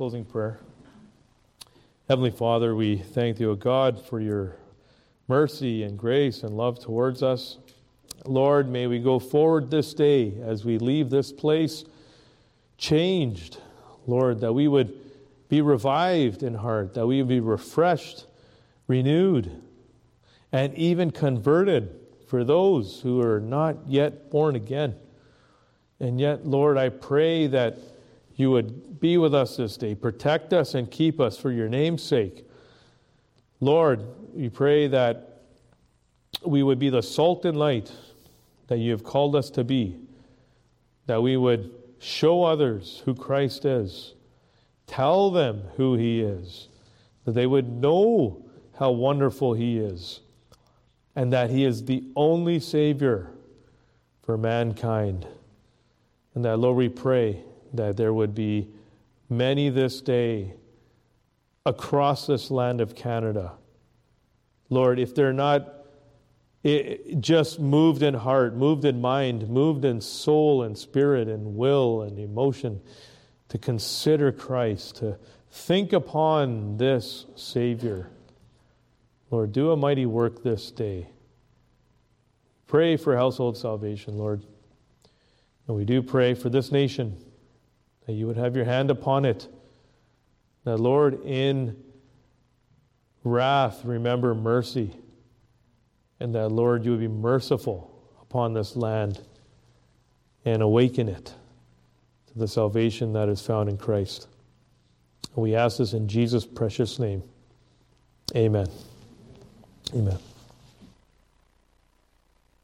Closing 0.00 0.24
prayer. 0.24 0.58
Heavenly 2.08 2.30
Father, 2.30 2.74
we 2.74 2.96
thank 2.96 3.38
you, 3.38 3.50
O 3.50 3.54
God, 3.54 4.02
for 4.02 4.18
your 4.18 4.56
mercy 5.28 5.82
and 5.82 5.98
grace 5.98 6.42
and 6.42 6.56
love 6.56 6.78
towards 6.78 7.22
us. 7.22 7.58
Lord, 8.24 8.66
may 8.66 8.86
we 8.86 8.98
go 8.98 9.18
forward 9.18 9.70
this 9.70 9.92
day 9.92 10.32
as 10.42 10.64
we 10.64 10.78
leave 10.78 11.10
this 11.10 11.32
place 11.32 11.84
changed, 12.78 13.58
Lord, 14.06 14.40
that 14.40 14.54
we 14.54 14.68
would 14.68 14.98
be 15.50 15.60
revived 15.60 16.42
in 16.42 16.54
heart, 16.54 16.94
that 16.94 17.06
we 17.06 17.18
would 17.18 17.28
be 17.28 17.40
refreshed, 17.40 18.24
renewed, 18.86 19.52
and 20.50 20.74
even 20.76 21.10
converted 21.10 21.94
for 22.26 22.42
those 22.42 23.02
who 23.02 23.20
are 23.20 23.38
not 23.38 23.76
yet 23.86 24.30
born 24.30 24.56
again. 24.56 24.94
And 26.00 26.18
yet, 26.18 26.46
Lord, 26.46 26.78
I 26.78 26.88
pray 26.88 27.48
that 27.48 27.76
you 28.40 28.50
would 28.50 28.98
be 28.98 29.18
with 29.18 29.34
us 29.34 29.56
this 29.56 29.76
day. 29.76 29.94
Protect 29.94 30.52
us 30.52 30.74
and 30.74 30.90
keep 30.90 31.20
us 31.20 31.36
for 31.36 31.52
your 31.52 31.68
name's 31.68 32.02
sake. 32.02 32.46
Lord, 33.60 34.04
we 34.32 34.48
pray 34.48 34.88
that 34.88 35.42
we 36.44 36.62
would 36.62 36.78
be 36.78 36.88
the 36.88 37.02
salt 37.02 37.44
and 37.44 37.58
light 37.58 37.92
that 38.68 38.78
you 38.78 38.92
have 38.92 39.04
called 39.04 39.36
us 39.36 39.50
to 39.50 39.64
be, 39.64 39.98
that 41.06 41.22
we 41.22 41.36
would 41.36 41.70
show 41.98 42.44
others 42.44 43.02
who 43.04 43.14
Christ 43.14 43.64
is, 43.66 44.14
tell 44.86 45.30
them 45.30 45.62
who 45.76 45.96
he 45.96 46.20
is, 46.20 46.68
that 47.24 47.32
they 47.32 47.46
would 47.46 47.68
know 47.68 48.42
how 48.78 48.90
wonderful 48.90 49.52
he 49.52 49.76
is, 49.76 50.20
and 51.14 51.32
that 51.32 51.50
he 51.50 51.64
is 51.64 51.84
the 51.84 52.04
only 52.16 52.58
Savior 52.58 53.30
for 54.22 54.38
mankind. 54.38 55.26
And 56.34 56.44
that, 56.46 56.56
Lord, 56.56 56.76
we 56.76 56.88
pray 56.88 57.44
that 57.72 57.96
there 57.96 58.12
would 58.12 58.34
be 58.34 58.68
many 59.28 59.68
this 59.70 60.00
day 60.00 60.54
across 61.64 62.26
this 62.26 62.50
land 62.50 62.80
of 62.80 62.94
Canada. 62.94 63.52
Lord, 64.68 64.98
if 64.98 65.14
they're 65.14 65.32
not 65.32 65.74
just 67.20 67.58
moved 67.58 68.02
in 68.02 68.14
heart, 68.14 68.54
moved 68.54 68.84
in 68.84 69.00
mind, 69.00 69.48
moved 69.48 69.84
in 69.84 70.00
soul 70.00 70.62
and 70.62 70.76
spirit 70.76 71.28
and 71.28 71.56
will 71.56 72.02
and 72.02 72.18
emotion, 72.18 72.80
to 73.48 73.58
consider 73.58 74.30
Christ, 74.30 74.96
to 74.96 75.18
think 75.50 75.92
upon 75.92 76.76
this 76.76 77.26
Savior. 77.34 78.10
Lord, 79.30 79.52
do 79.52 79.70
a 79.70 79.76
mighty 79.76 80.06
work 80.06 80.42
this 80.42 80.70
day. 80.70 81.08
Pray 82.66 82.96
for 82.96 83.16
household 83.16 83.56
salvation, 83.56 84.18
Lord. 84.18 84.42
And 85.66 85.76
we 85.76 85.84
do 85.84 86.02
pray 86.02 86.34
for 86.34 86.48
this 86.48 86.70
nation 86.70 87.16
that 88.10 88.16
you 88.16 88.26
would 88.26 88.36
have 88.36 88.56
your 88.56 88.64
hand 88.64 88.90
upon 88.90 89.24
it. 89.24 89.46
That, 90.64 90.78
Lord, 90.78 91.24
in 91.24 91.76
wrath, 93.22 93.84
remember 93.84 94.34
mercy. 94.34 94.96
And 96.18 96.34
that, 96.34 96.48
Lord, 96.48 96.84
you 96.84 96.90
would 96.90 96.98
be 96.98 97.06
merciful 97.06 97.88
upon 98.20 98.52
this 98.52 98.74
land 98.74 99.20
and 100.44 100.60
awaken 100.60 101.08
it 101.08 101.32
to 102.32 102.38
the 102.38 102.48
salvation 102.48 103.12
that 103.12 103.28
is 103.28 103.40
found 103.40 103.68
in 103.68 103.76
Christ. 103.76 104.26
We 105.36 105.54
ask 105.54 105.78
this 105.78 105.92
in 105.92 106.08
Jesus' 106.08 106.44
precious 106.44 106.98
name. 106.98 107.22
Amen. 108.34 108.66
Amen. 109.94 110.18